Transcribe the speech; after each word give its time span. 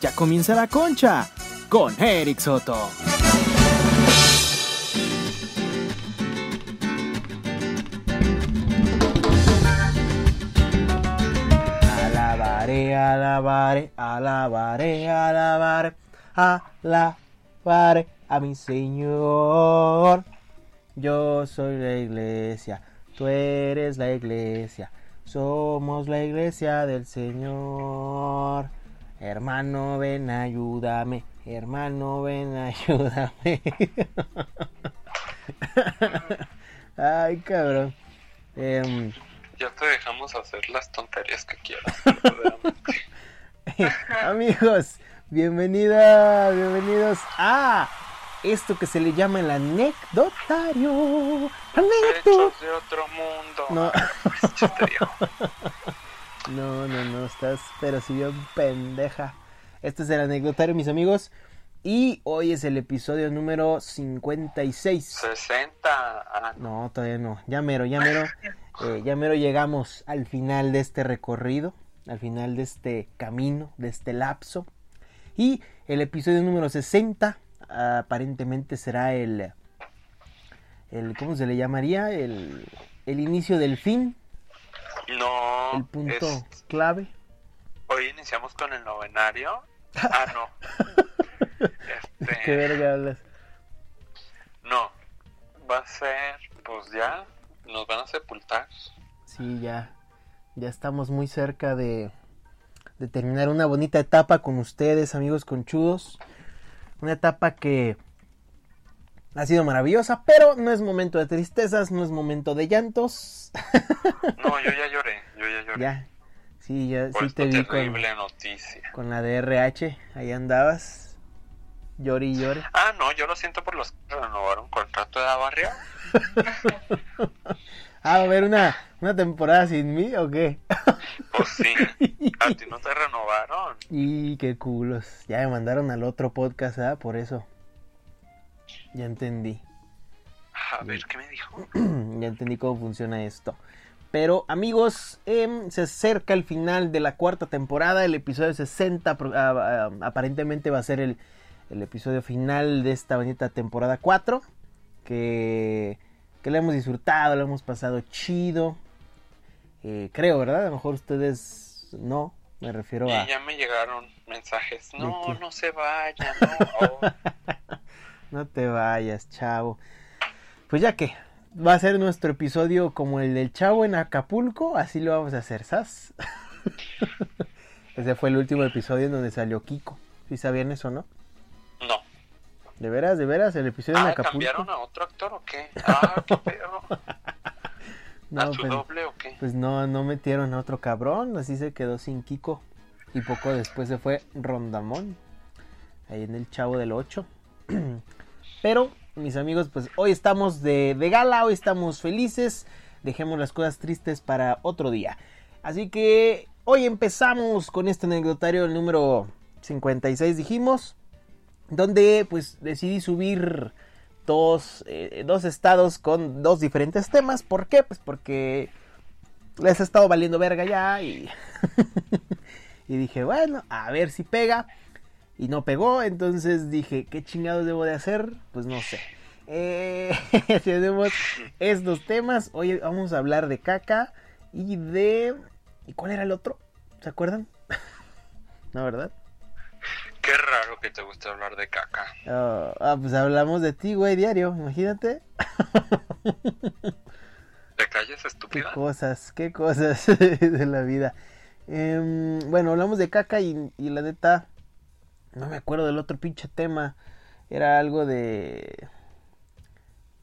Ya 0.00 0.14
comienza 0.14 0.54
la 0.54 0.68
concha 0.68 1.28
con 1.68 1.92
Eric 2.00 2.38
Soto. 2.38 2.88
Alabaré, 11.82 12.94
alabaré, 12.94 13.92
alabaré, 13.96 15.08
alabaré, 15.08 15.96
alabaré 16.36 18.06
a 18.28 18.38
mi 18.38 18.54
Señor. 18.54 20.22
Yo 20.94 21.44
soy 21.46 21.76
la 21.76 21.96
iglesia, 21.96 22.82
tú 23.16 23.26
eres 23.26 23.98
la 23.98 24.12
iglesia, 24.12 24.92
somos 25.24 26.06
la 26.06 26.22
iglesia 26.22 26.86
del 26.86 27.04
Señor. 27.04 28.77
Hermano, 29.20 29.98
ven, 29.98 30.30
ayúdame, 30.30 31.24
hermano, 31.44 32.22
ven, 32.22 32.56
ayúdame. 32.56 33.60
Ay, 36.96 37.38
cabrón. 37.38 37.94
Em, 38.56 39.12
Ya 39.58 39.70
te 39.70 39.86
dejamos 39.86 40.34
hacer 40.36 40.68
las 40.70 40.92
tonterías 40.92 41.44
que 41.44 41.56
quieras. 41.56 42.00
Amigos, 44.22 44.94
bienvenida, 45.30 46.50
bienvenidos 46.50 47.18
a 47.38 47.88
esto 48.44 48.78
que 48.78 48.86
se 48.86 49.00
le 49.00 49.12
llama 49.14 49.40
el 49.40 49.50
anecdotario. 49.50 51.50
Anecdo- 51.74 52.50
Hechos 52.50 52.60
de 52.60 52.70
otro 52.70 53.04
mundo. 53.08 53.64
No. 53.70 53.90
No, 56.56 56.88
no, 56.88 57.04
no, 57.04 57.26
estás, 57.26 57.60
pero 57.78 58.00
si 58.00 58.14
bien 58.14 58.32
pendeja. 58.54 59.34
Este 59.82 60.02
es 60.02 60.10
el 60.10 60.20
anecdotario, 60.20 60.74
mis 60.74 60.88
amigos. 60.88 61.30
Y 61.82 62.22
hoy 62.24 62.52
es 62.52 62.64
el 62.64 62.78
episodio 62.78 63.30
número 63.30 63.80
56. 63.80 65.04
60. 65.04 65.88
Ah, 65.90 66.54
no. 66.56 66.84
No, 66.84 66.90
todavía 66.90 67.18
no. 67.18 67.38
Ya 67.46 67.60
mero, 67.60 67.84
ya 67.84 68.00
mero. 68.00 68.24
eh, 68.84 69.02
ya 69.04 69.14
mero 69.14 69.34
llegamos 69.34 70.04
al 70.06 70.26
final 70.26 70.72
de 70.72 70.80
este 70.80 71.04
recorrido. 71.04 71.74
Al 72.06 72.18
final 72.18 72.56
de 72.56 72.62
este 72.62 73.08
camino, 73.18 73.74
de 73.76 73.88
este 73.88 74.14
lapso. 74.14 74.66
Y 75.36 75.62
el 75.86 76.00
episodio 76.00 76.42
número 76.42 76.70
60 76.70 77.38
aparentemente 77.68 78.78
será 78.78 79.12
el... 79.12 79.52
el 80.90 81.16
¿Cómo 81.18 81.36
se 81.36 81.46
le 81.46 81.56
llamaría? 81.56 82.10
El, 82.10 82.66
el 83.04 83.20
inicio 83.20 83.58
del 83.58 83.76
fin. 83.76 84.16
No. 85.18 85.57
El 85.74 85.84
punto 85.84 86.26
es- 86.26 86.64
clave. 86.68 87.08
Hoy 87.88 88.06
iniciamos 88.08 88.54
con 88.54 88.72
el 88.72 88.84
novenario. 88.84 89.62
Ah, 89.96 90.26
no. 90.34 90.48
¿De 91.58 91.66
Este, 92.20 92.40
qué 92.44 92.56
verga 92.56 92.92
hablas? 92.92 93.18
No. 94.64 94.90
Va 95.70 95.78
a 95.78 95.86
ser, 95.86 96.36
pues 96.64 96.90
ya, 96.92 97.24
nos 97.66 97.86
van 97.86 98.00
a 98.00 98.06
sepultar. 98.06 98.68
Sí, 99.26 99.60
ya. 99.60 99.94
Ya 100.56 100.68
estamos 100.68 101.10
muy 101.10 101.26
cerca 101.28 101.74
de, 101.76 102.10
de 102.98 103.08
terminar 103.08 103.48
una 103.48 103.66
bonita 103.66 103.98
etapa 103.98 104.40
con 104.40 104.58
ustedes, 104.58 105.14
amigos 105.14 105.44
conchudos. 105.44 106.18
Una 107.00 107.12
etapa 107.12 107.52
que 107.54 107.96
ha 109.34 109.46
sido 109.46 109.62
maravillosa, 109.64 110.24
pero 110.24 110.56
no 110.56 110.72
es 110.72 110.80
momento 110.80 111.18
de 111.18 111.26
tristezas, 111.26 111.90
no 111.92 112.02
es 112.02 112.10
momento 112.10 112.54
de 112.54 112.66
llantos. 112.66 113.52
No, 114.38 114.58
yo 114.60 114.70
ya 114.72 114.86
lloré, 114.88 115.22
yo 115.38 115.48
ya 115.48 115.62
lloré. 115.62 115.80
ya. 115.80 116.06
Sí, 116.60 116.88
ya 116.88 117.08
Por 117.10 117.28
sí 117.28 117.34
te 117.34 117.46
vi 117.46 117.64
con, 117.64 117.76
terrible 117.76 118.14
noticia. 118.14 118.82
con 118.92 119.08
la 119.10 119.22
DRH. 119.22 119.96
Ahí 120.14 120.32
andabas. 120.32 121.16
Llore 121.98 122.26
y 122.26 122.36
llore. 122.36 122.62
Ah, 122.74 122.92
no, 122.98 123.10
yo 123.12 123.26
lo 123.26 123.34
siento 123.34 123.64
por 123.64 123.74
los 123.74 123.92
que 123.92 124.14
renovaron 124.14 124.68
contrato 124.68 125.18
de 125.18 125.26
barrio. 125.26 125.68
Ah, 128.00 128.18
¿va 128.18 128.22
a 128.22 128.24
haber 128.26 128.44
una, 128.44 128.76
una 129.00 129.14
temporada 129.16 129.66
sin 129.66 129.92
mí 129.94 130.14
o 130.14 130.30
qué? 130.30 130.58
Pues 131.32 131.48
sí, 131.50 131.74
a 132.40 132.48
ti 132.54 132.64
no 132.70 132.78
te 132.78 132.94
renovaron. 132.94 133.76
Y 133.90 134.36
qué 134.36 134.56
culos. 134.56 135.24
Ya 135.26 135.38
me 135.38 135.48
mandaron 135.48 135.90
al 135.90 136.04
otro 136.04 136.32
podcast, 136.32 136.78
¿ah? 136.78 136.96
Por 136.96 137.16
eso. 137.16 137.44
Ya 138.94 139.04
entendí. 139.04 139.60
A 140.80 140.84
ver, 140.84 141.04
¿qué 141.04 141.16
me 141.18 141.28
dijo? 141.28 141.68
ya 141.74 142.28
entendí 142.28 142.56
cómo 142.56 142.78
funciona 142.78 143.24
esto. 143.24 143.56
Pero 144.10 144.44
amigos, 144.48 145.20
em, 145.26 145.70
se 145.70 145.82
acerca 145.82 146.32
el 146.34 146.44
final 146.44 146.92
de 146.92 147.00
la 147.00 147.16
cuarta 147.16 147.46
temporada. 147.46 148.04
El 148.04 148.14
episodio 148.14 148.54
60 148.54 149.18
pro- 149.18 149.32
ah, 149.34 149.50
ah, 149.86 149.90
aparentemente 150.00 150.70
va 150.70 150.78
a 150.78 150.82
ser 150.82 150.98
el, 151.00 151.18
el 151.70 151.82
episodio 151.82 152.22
final 152.22 152.82
de 152.84 152.92
esta 152.92 153.16
bonita 153.16 153.50
temporada 153.50 153.98
4. 153.98 154.40
Que, 155.04 155.98
que 156.42 156.50
lo 156.50 156.56
hemos 156.58 156.74
disfrutado, 156.74 157.36
lo 157.36 157.42
hemos 157.44 157.62
pasado 157.62 158.00
chido. 158.00 158.76
Eh, 159.82 160.10
creo, 160.12 160.38
¿verdad? 160.38 160.62
A 160.62 160.70
lo 160.70 160.72
mejor 160.76 160.94
ustedes 160.94 161.88
no. 161.92 162.34
Me 162.60 162.72
refiero 162.72 163.06
a... 163.06 163.24
Y 163.24 163.28
ya 163.28 163.38
me 163.40 163.56
llegaron 163.56 164.06
mensajes. 164.26 164.90
No, 164.98 165.34
no 165.34 165.52
se 165.52 165.70
vayan, 165.70 166.34
no. 166.40 166.48
oh. 166.80 167.00
No 168.30 168.46
te 168.46 168.66
vayas, 168.66 169.30
chavo. 169.30 169.78
Pues 170.68 170.82
ya 170.82 170.96
que 170.96 171.14
va 171.64 171.74
a 171.74 171.78
ser 171.78 171.98
nuestro 171.98 172.32
episodio 172.32 172.92
como 172.92 173.20
el 173.20 173.34
del 173.34 173.52
chavo 173.52 173.84
en 173.84 173.94
Acapulco, 173.94 174.76
así 174.76 175.00
lo 175.00 175.12
vamos 175.12 175.34
a 175.34 175.38
hacer, 175.38 175.64
¿sabes? 175.64 176.12
Ese 177.96 178.14
fue 178.14 178.28
el 178.28 178.36
último 178.36 178.62
episodio 178.64 179.06
en 179.06 179.12
donde 179.12 179.30
salió 179.30 179.62
Kiko. 179.64 179.98
¿Sí 180.28 180.36
sabían 180.36 180.70
eso, 180.70 180.90
no? 180.90 181.04
No. 181.80 181.96
De 182.78 182.90
veras, 182.90 183.18
de 183.18 183.26
veras, 183.26 183.56
el 183.56 183.66
episodio 183.66 183.98
en 183.98 184.06
Ah, 184.06 184.10
Acapulco. 184.10 184.30
¿cambiaron 184.32 184.70
a 184.70 184.76
otro 184.78 185.04
actor 185.04 185.32
o 185.32 185.42
qué? 185.44 185.68
Ah, 185.86 186.22
qué 186.26 186.36
pedo. 186.36 186.82
No, 188.30 188.42
¿A 188.42 188.46
su 188.52 188.60
pues, 188.60 188.68
doble 188.70 189.06
o 189.06 189.14
qué? 189.16 189.36
pues 189.40 189.54
no, 189.54 189.86
no 189.86 190.04
metieron 190.04 190.52
a 190.52 190.58
otro 190.58 190.80
cabrón, 190.82 191.38
así 191.38 191.56
se 191.56 191.72
quedó 191.72 191.96
sin 191.96 192.22
Kiko. 192.22 192.60
Y 193.14 193.22
poco 193.22 193.54
después 193.54 193.88
se 193.88 193.96
fue 193.96 194.20
Rondamón, 194.34 195.16
ahí 196.10 196.24
en 196.24 196.34
el 196.34 196.50
Chavo 196.50 196.76
del 196.76 196.92
8. 196.92 197.24
Pero, 198.62 198.90
mis 199.18 199.36
amigos, 199.36 199.68
pues 199.72 199.88
hoy 199.96 200.10
estamos 200.10 200.62
de, 200.62 200.96
gala, 201.10 201.44
hoy 201.44 201.54
estamos 201.54 202.00
felices. 202.00 202.66
Dejemos 203.02 203.38
las 203.38 203.52
cosas 203.52 203.78
tristes 203.78 204.20
para 204.20 204.58
otro 204.62 204.90
día. 204.90 205.18
Así 205.62 205.88
que 205.88 206.48
hoy 206.64 206.84
empezamos 206.84 207.70
con 207.70 207.88
este 207.88 208.06
anecdotario, 208.06 208.64
el 208.64 208.74
número 208.74 209.28
56 209.62 210.36
dijimos, 210.36 210.96
donde 211.68 212.26
pues 212.28 212.58
decidí 212.60 213.00
subir 213.00 213.72
dos, 214.26 214.84
eh, 214.86 215.24
dos 215.26 215.44
estados 215.44 215.98
con 215.98 216.42
dos 216.42 216.60
diferentes 216.60 217.10
temas. 217.10 217.42
¿Por 217.42 217.66
qué? 217.66 217.82
Pues 217.82 218.00
porque 218.02 218.70
les 219.62 219.80
ha 219.80 219.84
estado 219.84 220.08
valiendo 220.08 220.38
verga 220.38 220.64
ya 220.64 221.02
y, 221.02 221.28
y 222.88 222.96
dije, 222.96 223.24
bueno, 223.24 223.64
a 223.68 223.90
ver 223.90 224.10
si 224.10 224.22
pega. 224.22 224.66
Y 225.38 225.48
no 225.48 225.64
pegó, 225.64 226.02
entonces 226.02 226.68
dije, 226.68 227.06
¿qué 227.06 227.22
chingados 227.22 227.64
debo 227.64 227.84
de 227.84 227.94
hacer? 227.94 228.32
Pues 228.52 228.66
no 228.66 228.80
sé. 228.82 228.98
Eh, 229.46 230.10
tenemos 230.64 231.12
estos 231.60 232.04
temas. 232.06 232.50
Hoy 232.52 232.78
vamos 232.78 233.12
a 233.12 233.18
hablar 233.18 233.46
de 233.46 233.60
caca 233.60 234.12
y 234.52 234.76
de... 234.76 235.36
¿Y 235.86 235.94
cuál 235.94 236.10
era 236.10 236.24
el 236.24 236.32
otro? 236.32 236.58
¿Se 237.00 237.08
acuerdan? 237.08 237.46
no, 238.72 238.84
¿verdad? 238.84 239.12
Qué 240.20 240.32
raro 240.36 240.80
que 240.82 240.90
te 240.90 241.02
guste 241.02 241.28
hablar 241.28 241.54
de 241.54 241.68
caca. 241.68 242.04
Ah, 242.26 242.74
ah, 242.80 242.96
pues 243.00 243.14
hablamos 243.14 243.62
de 243.62 243.72
ti, 243.72 243.94
güey, 243.94 244.16
diario, 244.16 244.48
imagínate. 244.58 245.22
¿Te 247.76 247.88
calles, 247.88 248.20
Qué 248.22 248.28
estúpida? 248.28 248.72
cosas, 248.72 249.32
qué 249.32 249.52
cosas 249.52 250.04
de 250.18 250.66
la 250.66 250.82
vida. 250.82 251.14
Em, 251.68 252.40
bueno, 252.50 252.72
hablamos 252.72 252.98
de 252.98 253.08
caca 253.08 253.40
y, 253.40 253.72
y 253.78 253.90
la 253.90 254.02
neta, 254.02 254.48
no 255.38 255.46
me 255.48 255.56
acuerdo 255.56 255.86
del 255.86 255.98
otro 255.98 256.18
pinche 256.18 256.48
tema. 256.48 256.96
Era 257.50 257.78
algo 257.78 258.04
de, 258.06 258.88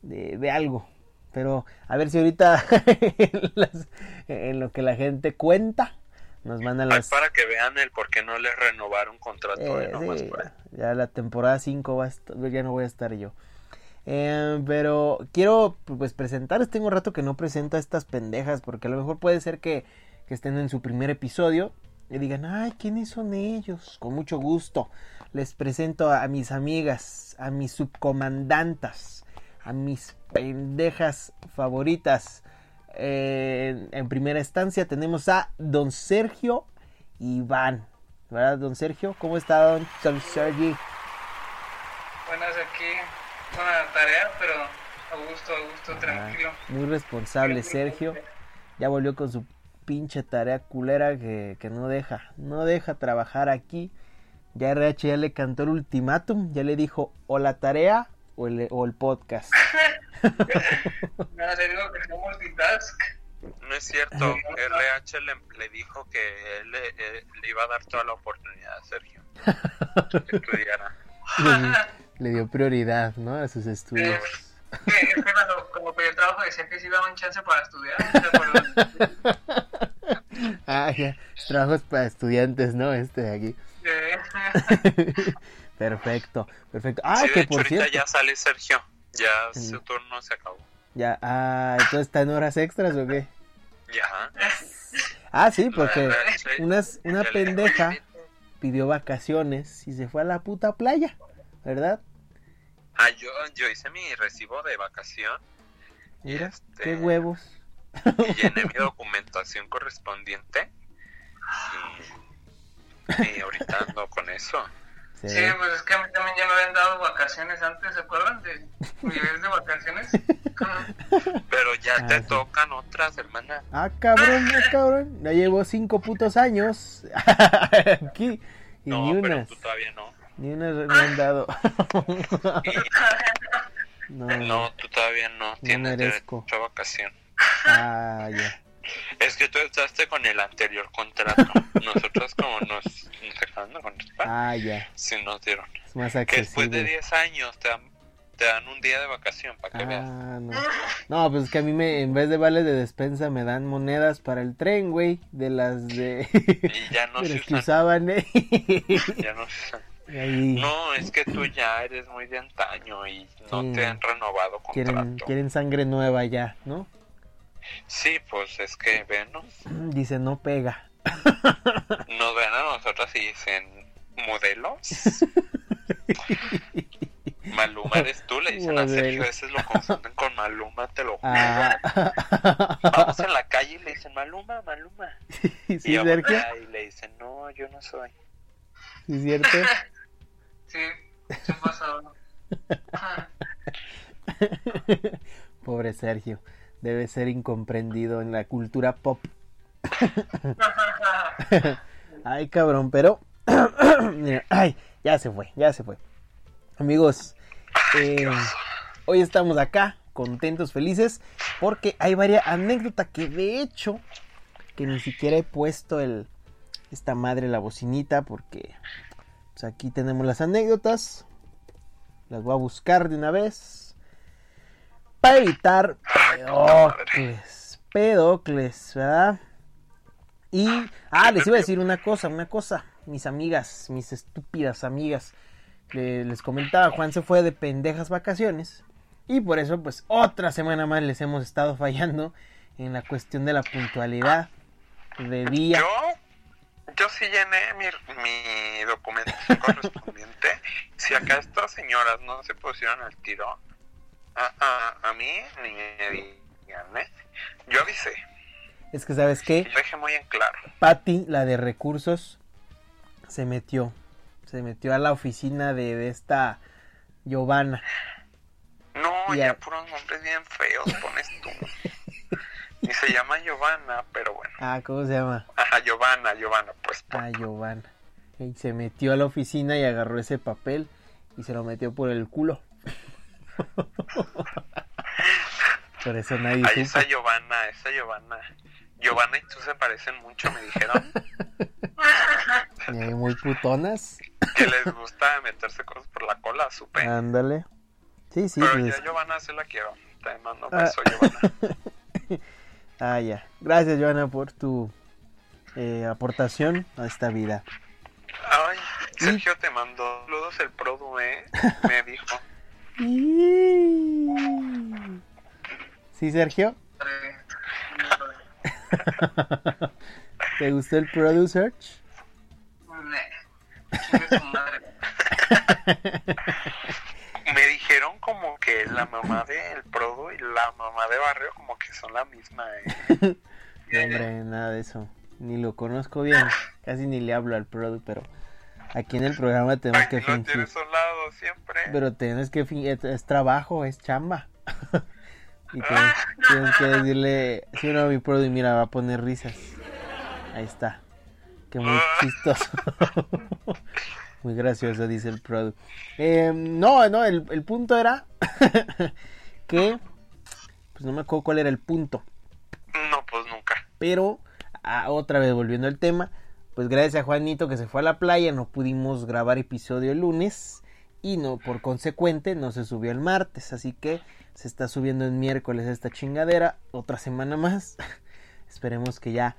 de, 0.02 0.38
de 0.38 0.52
algo. 0.52 0.88
Pero 1.32 1.66
a 1.88 1.98
ver 1.98 2.10
si 2.10 2.18
ahorita 2.18 2.64
en, 3.18 3.52
las- 3.56 3.88
en 4.28 4.60
lo 4.60 4.72
que 4.72 4.82
la 4.82 4.96
gente 4.96 5.36
cuenta 5.36 5.96
nos 6.44 6.62
mandan 6.62 6.92
Ay, 6.92 7.00
las... 7.00 7.10
para 7.10 7.30
que 7.32 7.46
vean 7.46 7.78
el 7.78 7.90
por 7.92 8.10
qué 8.10 8.24
no 8.24 8.38
les 8.38 8.56
renovaron 8.56 9.18
contrato. 9.18 9.82
Eh, 9.82 9.86
eh, 9.86 9.90
nomás 9.92 10.20
sí, 10.22 10.28
para- 10.28 10.54
ya 10.72 10.94
la 10.94 11.08
temporada 11.08 11.60
5 11.60 11.96
va 11.96 12.06
a 12.06 12.08
estar- 12.08 12.52
ya 12.52 12.64
no 12.64 12.72
voy 12.72 12.84
a 12.84 12.88
estar 12.88 13.14
yo. 13.16 13.34
Eh, 14.06 14.62
pero 14.68 15.28
quiero 15.34 15.78
pues 15.86 16.14
presentarles, 16.14 16.70
tengo 16.70 16.86
un 16.86 16.92
rato 16.94 17.12
que 17.12 17.24
no 17.24 17.36
presento 17.36 17.76
a 17.76 17.80
estas 17.80 18.06
pendejas, 18.06 18.62
porque 18.62 18.88
a 18.88 18.92
lo 18.92 18.98
mejor 18.98 19.18
puede 19.18 19.42
ser 19.42 19.60
que, 19.60 19.84
que 20.28 20.36
estén 20.36 20.58
en 20.60 20.70
su 20.70 20.82
primer 20.82 21.10
episodio 21.10 21.74
y 22.10 22.18
digan, 22.19 22.46
ay, 22.46 22.74
¿quiénes 22.78 23.10
son 23.10 23.34
ellos? 23.34 23.98
Con 24.00 24.13
mucho 24.13 24.38
gusto. 24.38 24.90
Les 25.34 25.54
presento 25.54 26.12
a, 26.12 26.28
mis 26.28 26.52
amigas, 26.52 27.36
a 27.40 27.50
mis 27.50 27.72
subcomandantas, 27.72 29.25
a 29.63 29.74
mis 29.74 30.16
pendejas 30.31 31.34
favoritas. 31.56 32.44
Eh, 32.94 33.90
en, 33.92 34.07
primera 34.07 34.40
instancia 34.40 34.88
tenemos 34.88 35.28
a 35.30 35.52
don 35.57 35.92
Sergio 35.92 36.66
Iván. 37.19 37.88
¿Verdad, 38.30 38.58
don 38.60 38.75
Sergio? 38.75 39.16
¿Cómo 39.19 39.38
está, 39.38 39.63
don, 39.63 39.88
don 40.04 40.22
Sergi? 40.22 40.75
Buenas 42.28 42.56
aquí, 42.56 42.92
la 43.58 43.94
tarea, 43.94 44.31
pero 44.40 44.54
a 44.54 45.30
gusto, 45.30 45.54
a 45.54 45.72
gusto, 45.72 45.92
Ah, 45.94 46.00
tranquilo. 46.00 46.51
muy 46.69 46.86
responsable, 46.86 47.62
Sergio. 47.63 48.16
Ya 48.80 48.90
volvió 48.90 49.16
con 49.16 49.31
su 49.31 49.46
pinche 49.86 50.24
tarea 50.24 50.60
culera 50.60 51.18
que, 51.18 51.58
que 51.60 51.70
no 51.70 51.88
deja, 51.88 52.32
no 52.38 52.66
deja 52.66 52.96
trabajar 52.96 53.50
aquí. 53.50 53.92
Ya 54.54 54.72
RH 54.72 55.08
ya 55.10 55.18
le 55.18 55.34
cantó 55.34 55.64
el 55.64 55.70
ultimátum, 55.70 56.54
ya 56.54 56.64
le 56.64 56.76
dijo 56.76 57.14
o 57.28 57.40
la 57.40 57.60
tarea 57.60 58.10
o 58.36 58.48
el, 58.48 58.68
o 58.72 58.86
el 58.86 58.94
podcast. 58.94 59.52
Nada, 61.36 61.56
le 61.56 61.70
digo 61.70 61.92
que 61.92 62.04
sea 62.08 62.16
multitask. 62.16 63.02
No 63.42 63.76
es 63.76 63.84
cierto, 63.84 64.36
RH 64.58 65.22
le, 65.22 65.34
le 65.58 65.70
dijo 65.70 66.08
que 66.10 66.62
él 66.62 66.72
le, 66.72 66.88
eh, 66.88 67.28
le 67.42 67.50
iba 67.50 67.64
a 67.64 67.68
dar 67.68 67.86
toda 67.86 68.04
la 68.04 68.14
oportunidad 68.14 68.78
a 68.78 68.84
Sergio 68.86 69.22
que 70.28 70.38
estudiara. 70.38 70.96
le, 72.18 72.30
le 72.30 72.30
dio 72.32 72.48
prioridad, 72.48 73.16
¿no? 73.18 73.36
A 73.36 73.48
sus 73.48 73.68
estudios. 73.68 74.20
Que 74.86 74.92
es 74.92 75.16
que 75.16 75.24
cuando, 75.24 75.70
cuando 75.72 75.94
pedí 75.94 76.08
el 76.08 76.16
trabajo 76.16 76.44
decía 76.44 76.68
que 76.68 76.80
sí 76.80 76.90
daban 76.90 77.16
chance 77.16 77.42
para 77.42 77.62
estudiar. 77.62 77.98
Ah, 80.68 80.92
ya. 80.98 81.16
Trabajos 81.48 81.82
para 81.84 82.06
estudiantes, 82.06 82.76
¿no? 82.76 82.94
Este 82.94 83.22
de 83.22 83.36
aquí. 83.36 83.56
Perfecto, 85.78 86.48
perfecto. 86.72 87.02
Ah, 87.04 87.18
sí, 87.18 87.30
que 87.34 87.42
hecho, 87.42 87.50
por 87.50 87.68
cierto. 87.68 87.92
ya 87.92 88.08
sale 88.08 88.36
Sergio. 88.36 88.82
Ya 89.14 89.30
Sí. 89.54 89.70
su 89.70 89.80
turno 89.82 90.22
se 90.22 90.34
acabó. 90.34 90.58
Ya, 90.94 91.20
ah, 91.22 91.74
entonces 91.80 92.08
está 92.08 92.22
en 92.22 92.30
horas 92.30 92.56
extras 92.58 92.96
o 92.96 93.06
qué? 93.06 93.28
Ya. 93.94 94.32
Ah, 95.32 95.52
sí, 95.52 95.70
porque 95.70 96.10
unas, 96.60 97.02
una 97.04 97.24
pendeja 97.26 97.98
pidió 98.62 98.88
vacaciones 98.88 99.86
y 99.88 99.94
se 99.94 100.08
fue 100.08 100.22
a 100.22 100.26
la 100.26 100.40
puta 100.40 100.74
playa, 100.76 101.18
¿verdad? 101.66 102.00
Ah, 102.96 103.10
yo, 103.10 103.30
yo 103.54 103.70
hice 103.70 103.90
mi 103.90 104.16
recibo 104.16 104.64
de 104.64 104.78
vacación 104.78 105.42
Mira, 106.24 106.48
Este- 106.48 106.82
qué 106.82 106.96
huevos. 106.96 107.52
y 108.30 108.34
llené 108.34 108.66
mi 108.66 108.74
documentación 108.74 109.68
correspondiente. 109.70 110.72
Y, 113.20 113.38
y 113.38 113.42
ahorita 113.42 113.86
ando 113.88 114.08
con 114.08 114.30
eso. 114.30 114.64
Sí, 115.22 115.28
ve. 115.36 115.54
pues 115.58 115.72
es 115.74 115.82
que 115.84 115.94
a 115.94 116.04
mí 116.06 116.12
también 116.14 116.36
ya 116.38 116.46
me 116.46 116.54
habían 116.54 116.74
dado 116.74 117.00
vacaciones 117.00 117.62
antes, 117.62 117.94
¿se 117.96 118.02
acuerdan 118.02 118.44
de 118.44 118.68
mi 119.02 119.18
vez 119.18 119.42
de 119.42 119.48
vacaciones? 119.48 120.08
Pero 121.50 121.76
ya 121.76 121.94
Ah, 122.00 122.08
te 122.08 122.20
sí. 122.22 122.28
tocan 122.28 122.72
otras, 122.74 123.18
hermana. 123.18 123.64
Ah, 123.72 123.90
cabrón, 124.00 124.48
ah, 124.54 124.60
cabrón. 124.72 125.24
Ya 125.24 125.32
llevo 125.32 125.64
cinco 125.64 126.00
putos 126.02 126.36
años 126.38 127.04
aquí 128.10 128.42
y 128.86 128.90
No, 128.90 129.14
ni 129.14 129.22
pero 129.22 129.36
unas, 129.36 129.48
tú 129.48 129.56
todavía 129.56 129.92
no. 129.94 130.14
ni 130.38 130.52
unas 130.54 130.76
me 130.88 131.00
han 131.00 131.16
dado. 131.18 131.48
No, 134.10 134.28
no, 134.38 134.72
tú 134.74 134.88
todavía 134.90 135.30
no 135.30 135.56
tienes 135.58 135.98
merezco. 135.98 136.46
derecho 136.48 136.56
a 136.56 136.68
vacación. 136.68 137.12
Ah, 137.66 138.30
ya. 138.32 138.62
Es 139.20 139.36
que 139.36 139.48
tú 139.50 139.58
estás 139.60 139.92
con 140.08 140.24
el 140.26 140.40
anterior 140.40 140.90
contrato. 140.92 141.44
Nosotros 141.84 142.36
como 142.36 142.60
nos, 142.62 142.84
nos 142.86 143.42
acaban 143.42 143.74
de 143.74 143.82
contratar, 143.82 144.28
Ah, 144.30 144.56
ya. 144.56 144.88
sí 144.96 145.16
nos 145.24 145.42
dieron. 145.42 145.66
Es 145.86 145.96
más 145.96 146.14
Que 146.14 146.20
después 146.38 146.70
de 146.70 146.82
accesible. 146.82 146.84
10 146.84 147.14
años 147.14 147.58
te 147.58 147.70
dan, 147.70 147.82
te 148.38 148.46
dan 148.46 148.68
un 148.68 148.80
día 148.82 149.00
de 149.02 149.08
vacación 149.08 149.58
para 149.60 149.80
que 149.80 149.86
veas. 149.86 150.06
Ah, 150.06 150.40
no. 150.40 150.52
No, 151.10 151.32
pues 151.32 151.46
es 151.46 151.50
que 151.52 151.58
a 151.60 151.62
mí 151.64 151.74
me, 151.74 152.02
en 152.02 152.14
vez 152.14 152.30
de 152.30 152.38
vales 152.38 152.64
de 152.64 152.74
despensa 152.74 153.30
me 153.32 153.44
dan 153.44 153.66
monedas 153.66 154.20
para 154.20 154.42
el 154.42 154.56
tren, 154.56 154.92
güey, 154.92 155.20
de 155.32 155.50
las 155.50 155.88
de, 155.88 156.28
Y 156.32 156.94
ya 156.94 157.08
no 157.08 157.24
se 157.26 157.40
que 157.42 157.56
usaban, 157.56 158.10
eh. 158.12 158.26
Ya 159.18 159.34
no 159.34 159.48
se 159.50 159.68
usan. 159.68 159.82
Ahí 160.08 160.54
No, 160.62 160.94
es 160.94 161.10
que 161.10 161.26
tú 161.26 161.44
ya 161.48 161.84
eres 161.84 162.08
muy 162.10 162.28
de 162.28 162.38
antaño 162.38 163.08
y 163.08 163.28
no 163.52 163.62
Sí. 163.64 163.72
te 163.74 163.86
han 163.88 164.00
renovado 164.00 164.62
quieren, 164.72 164.94
contrato. 164.96 165.26
quieren 165.26 165.50
sangre 165.50 165.86
nueva 165.86 166.24
ya, 166.26 166.56
¿no? 166.66 166.86
Sí, 167.88 168.20
pues 168.30 168.60
es 168.60 168.76
que 168.78 169.04
venos, 169.04 169.46
Dice, 169.66 170.20
no 170.20 170.42
pega. 170.42 170.90
nos 172.08 172.36
ven 172.36 172.54
a 172.54 172.64
nosotros 172.64 173.10
y 173.16 173.20
dicen, 173.28 173.94
¿modelos? 174.28 174.80
Maluma 177.54 177.92
eres 177.96 178.26
tú, 178.26 178.42
le 178.42 178.54
dicen 178.54 178.78
a 178.78 178.88
Sergio, 178.88 179.22
a 179.22 179.28
veces 179.28 179.52
lo 179.52 179.64
confunden 179.66 180.14
con 180.14 180.34
Maluma, 180.36 180.88
te 180.88 181.04
lo 181.04 181.18
juro. 181.18 181.32
Ah. 181.34 181.78
Vamos 182.82 183.20
en 183.20 183.34
la 183.34 183.48
calle 183.48 183.76
y 183.76 183.80
le 183.80 183.94
dicen 183.94 184.14
Maluma, 184.14 184.62
Maluma. 184.64 185.10
¿Sí, 185.68 185.80
y 185.84 185.98
vamos 185.98 186.14
Sergio? 186.14 186.40
y 186.64 186.72
le 186.72 186.86
dicen, 186.86 187.12
no, 187.20 187.50
yo 187.52 187.68
no 187.70 187.82
soy. 187.82 188.10
¿Sí 189.06 189.14
es 189.16 189.22
cierto? 189.22 189.50
Sí, 190.68 190.80
se 191.44 191.52
ha 191.52 191.60
pasado. 191.60 192.16
Pobre 195.64 195.94
Sergio. 195.94 196.42
Debe 196.86 197.08
ser 197.08 197.28
incomprendido 197.30 198.22
en 198.22 198.32
la 198.32 198.44
cultura 198.44 198.98
pop. 198.98 199.18
Ay, 202.24 202.48
cabrón, 202.48 202.92
pero... 202.92 203.20
Ay, 204.50 204.78
ya 205.04 205.18
se 205.18 205.32
fue, 205.32 205.52
ya 205.56 205.74
se 205.74 205.84
fue. 205.84 205.98
Amigos, 206.78 207.36
eh, 208.00 208.30
hoy 209.08 209.22
estamos 209.22 209.58
acá, 209.58 209.98
contentos, 210.14 210.74
felices, 210.74 211.22
porque 211.60 211.96
hay 211.98 212.14
varias 212.14 212.46
anécdotas 212.46 213.08
que 213.08 213.30
de 213.30 213.62
hecho, 213.62 214.00
que 214.76 214.86
ni 214.86 215.00
siquiera 215.00 215.38
he 215.38 215.44
puesto 215.44 216.00
el, 216.00 216.28
esta 216.92 217.16
madre, 217.16 217.48
la 217.48 217.58
bocinita, 217.58 218.22
porque 218.22 218.76
pues 219.54 219.64
aquí 219.64 219.90
tenemos 219.90 220.24
las 220.24 220.40
anécdotas. 220.40 221.26
Las 222.30 222.44
voy 222.44 222.54
a 222.54 222.58
buscar 222.58 223.10
de 223.10 223.16
una 223.16 223.32
vez. 223.32 223.85
Para 225.25 225.38
evitar 225.38 225.98
pedocles. 226.36 227.81
Pedocles, 227.92 228.92
¿verdad? 228.94 229.39
Y, 230.51 230.68
ah, 231.10 231.31
les 231.31 231.48
iba 231.48 231.56
a 231.56 231.60
decir 231.60 231.80
una 231.80 231.98
cosa, 231.98 232.27
una 232.27 232.48
cosa. 232.48 232.86
Mis 233.07 233.25
amigas, 233.25 233.89
mis 233.89 234.13
estúpidas 234.13 234.83
amigas. 234.83 235.33
Le- 235.89 236.25
les 236.25 236.44
comentaba, 236.44 236.92
Juan 236.92 237.12
se 237.12 237.24
fue 237.24 237.42
de 237.42 237.51
pendejas 237.51 238.10
vacaciones. 238.10 238.83
Y 239.27 239.42
por 239.42 239.57
eso, 239.57 239.81
pues, 239.81 240.04
otra 240.10 240.51
semana 240.51 240.86
más 240.86 241.01
les 241.01 241.19
hemos 241.22 241.42
estado 241.44 241.75
fallando 241.75 242.31
en 242.77 242.94
la 242.94 243.01
cuestión 243.01 243.45
de 243.45 243.54
la 243.54 243.63
puntualidad 243.63 244.50
de 245.18 245.45
día. 245.45 245.80
Yo, 245.80 246.94
yo 246.98 247.10
sí 247.10 247.25
llené 247.25 247.74
mi, 247.80 247.86
mi 248.22 248.83
documentación 248.86 249.58
correspondiente. 249.58 250.50
Si 250.98 251.15
acá 251.15 251.38
estas 251.39 251.72
señoras 251.72 252.20
no 252.22 252.44
se 252.44 252.53
pusieron 252.53 253.01
al 253.01 253.15
tiro, 253.17 253.58
a, 254.36 254.51
a, 254.60 255.10
a 255.10 255.13
mí 255.13 255.30
ni 255.63 255.72
me 255.72 256.12
digan, 256.12 256.98
¿eh? 256.98 257.10
Yo 257.70 257.82
avisé, 257.82 258.13
Es 258.94 259.06
que, 259.06 259.13
¿sabes 259.15 259.42
qué? 259.42 259.68
dejé 259.75 259.98
muy 259.98 260.13
en 260.13 260.25
claro. 260.27 260.58
Patty, 260.80 261.25
la 261.27 261.46
de 261.46 261.58
recursos, 261.58 262.38
se 263.27 263.46
metió. 263.46 263.92
Se 264.46 264.62
metió 264.62 264.94
a 264.94 265.00
la 265.00 265.12
oficina 265.12 265.74
de, 265.74 265.96
de 265.96 266.10
esta 266.10 266.60
Giovanna. 267.25 267.82
No, 268.94 269.34
Ya. 269.36 269.48
ya 269.48 269.54
puros 269.56 269.89
nombres 269.89 270.22
bien 270.24 270.44
feos 270.46 270.86
pones 271.01 271.27
tú. 271.42 271.50
Y 272.82 272.92
se 272.94 273.12
llama 273.12 273.39
Giovanna, 273.39 274.06
pero 274.13 274.34
bueno. 274.36 274.54
Ah, 274.60 274.80
¿cómo 274.86 275.06
se 275.06 275.13
llama? 275.13 275.46
Ajá, 275.56 275.80
Giovanna, 275.80 276.34
Giovanna, 276.36 276.72
pues. 276.84 277.01
por- 277.04 277.20
Ah, 277.22 277.32
Giovanna. 277.32 277.84
Y 278.39 278.54
se 278.54 278.74
metió 278.74 279.12
a 279.13 279.15
la 279.15 279.25
oficina 279.25 279.77
y 279.77 279.84
agarró 279.84 280.20
ese 280.20 280.38
papel 280.38 280.88
y 281.38 281.44
se 281.44 281.54
lo 281.54 281.63
metió 281.63 281.94
por 281.94 282.10
el 282.10 282.27
culo. 282.30 282.62
Por 286.04 286.16
eso 286.16 286.38
nadie 286.38 286.64
Ahí 286.68 286.82
está 286.82 287.02
Giovanna, 287.04 287.68
esa 287.70 287.90
Giovanna. 287.92 288.38
Giovanna 289.00 289.38
y 289.38 289.42
tú 289.42 289.60
se 289.64 289.76
parecen 289.76 290.16
mucho, 290.22 290.52
me 290.52 290.62
dijeron. 290.62 291.12
Muy 293.20 293.36
putonas. 293.36 294.18
que 294.56 294.68
les 294.68 294.86
gusta 294.94 295.42
meterse 295.42 295.84
cosas 295.84 296.08
por 296.08 296.24
la 296.24 296.36
cola, 296.36 296.70
supe. 296.72 297.02
Ándale. 297.02 297.66
Sí, 298.32 298.48
sí, 298.50 298.60
Pero 298.60 298.74
pues. 298.74 298.98
ya 298.98 299.04
Giovanna 299.04 299.40
se 299.40 299.54
la 299.54 299.64
quiero. 299.66 299.94
Te 300.24 300.38
mando 300.40 300.68
un 300.68 300.74
Ah. 300.76 300.78
beso, 300.84 301.02
Giovanna. 301.04 301.40
Ah, 303.00 303.20
ya. 303.20 303.46
Gracias, 303.60 303.98
Giovanna, 304.00 304.28
por 304.28 304.54
tu 304.54 304.90
eh, 305.76 306.06
aportación 306.10 306.86
a 306.98 307.06
esta 307.06 307.28
vida. 307.28 307.62
Ay, 308.50 308.78
Sergio 309.18 309.58
te 309.58 309.70
mandó 309.70 310.24
saludos 310.26 310.58
el 310.62 310.70
Produ, 310.72 311.20
¿eh? 311.20 311.46
Me 311.90 312.04
dijo. 312.04 312.40
¿Sí, 312.98 314.32
Sergio? 316.32 316.75
¿Te 320.60 320.72
gustó 320.72 320.98
el 320.98 321.10
su 324.30 324.46
madre. 324.46 324.82
Me 327.54 327.68
dijeron 327.68 328.18
como 328.20 328.58
que 328.58 328.86
la 328.86 329.06
mamá 329.08 329.44
del 329.44 329.84
Produ 329.84 330.32
y 330.32 330.38
la 330.38 330.72
mamá 330.78 331.08
de 331.10 331.18
Barrio 331.18 331.50
como 331.56 331.78
que 331.78 331.92
son 331.94 332.14
la 332.14 332.24
misma, 332.25 332.66
¿eh? 332.78 332.86
No, 333.92 334.02
hombre, 334.02 334.44
nada 334.46 334.72
de 334.72 334.80
eso. 334.80 335.08
Ni 335.40 335.58
lo 335.58 335.75
conozco 335.75 336.22
bien. 336.24 336.48
Casi 336.86 337.06
ni 337.06 337.20
le 337.20 337.34
hablo 337.34 337.56
al 337.56 337.66
Produ, 337.66 338.02
pero 338.04 338.24
aquí 338.96 339.18
en 339.18 339.25
el 339.25 339.36
programa 339.36 339.78
tenemos 339.78 340.08
que 340.08 340.22
fingir. 340.22 340.68
siempre. 341.40 341.82
Pero 341.92 342.14
tienes 342.14 342.50
que 342.50 342.66
fingir. 342.66 343.00
Es, 343.04 343.25
trabajo, 343.25 343.86
es 343.86 344.00
chamba. 344.00 344.48
y 345.74 345.82
tienes, 345.82 346.14
tienes 346.48 346.75
que 346.78 346.86
decirle. 346.86 347.68
Si 347.80 347.88
no, 347.88 348.08
mi 348.08 348.18
Produ, 348.20 348.50
mira, 348.50 348.74
va 348.74 348.84
a 348.84 348.88
poner 348.88 349.24
risas. 349.24 349.54
Ahí 350.54 350.64
está. 350.64 351.02
Que 351.70 351.80
muy 351.80 352.00
chistoso. 352.22 352.70
muy 354.44 354.56
gracioso, 354.56 355.08
dice 355.08 355.30
el 355.30 355.42
Produ. 355.42 355.75
Eh, 356.18 356.52
no, 356.56 357.08
no, 357.10 357.25
el, 357.25 357.46
el 357.52 357.64
punto 357.64 357.98
era 357.98 358.25
que. 359.68 360.00
Pues 360.94 361.04
no 361.04 361.12
me 361.12 361.22
acuerdo 361.22 361.44
cuál 361.44 361.60
era 361.60 361.68
el 361.68 361.78
punto. 361.78 362.24
No, 363.12 363.25
pues 363.30 363.46
nunca. 363.52 363.75
Pero, 363.98 364.40
ah, 364.82 365.12
otra 365.12 365.40
vez 365.40 365.54
volviendo 365.54 365.88
al 365.88 366.00
tema, 366.00 366.32
pues 366.75 366.89
gracias 366.89 367.15
a 367.15 367.24
Juanito 367.24 367.70
que 367.70 367.77
se 367.77 367.88
fue 367.88 368.01
a 368.01 368.03
la 368.03 368.20
playa, 368.20 368.51
no 368.51 368.67
pudimos 368.67 369.25
grabar 369.25 369.58
episodio 369.58 370.12
el 370.12 370.20
lunes 370.20 370.84
y 371.22 371.38
no, 371.38 371.58
por 371.58 371.82
consecuente, 371.82 372.53
no 372.53 372.72
se 372.72 372.84
subió 372.84 373.12
el 373.12 373.20
martes. 373.20 373.74
Así 373.74 373.94
que 373.94 374.22
se 374.53 374.67
está 374.67 374.88
subiendo 374.88 375.25
el 375.25 375.32
miércoles 375.32 375.88
esta 375.88 376.10
chingadera, 376.10 376.77
otra 376.91 377.17
semana 377.17 377.58
más. 377.58 377.98
Esperemos 378.70 379.20
que 379.20 379.32
ya 379.32 379.55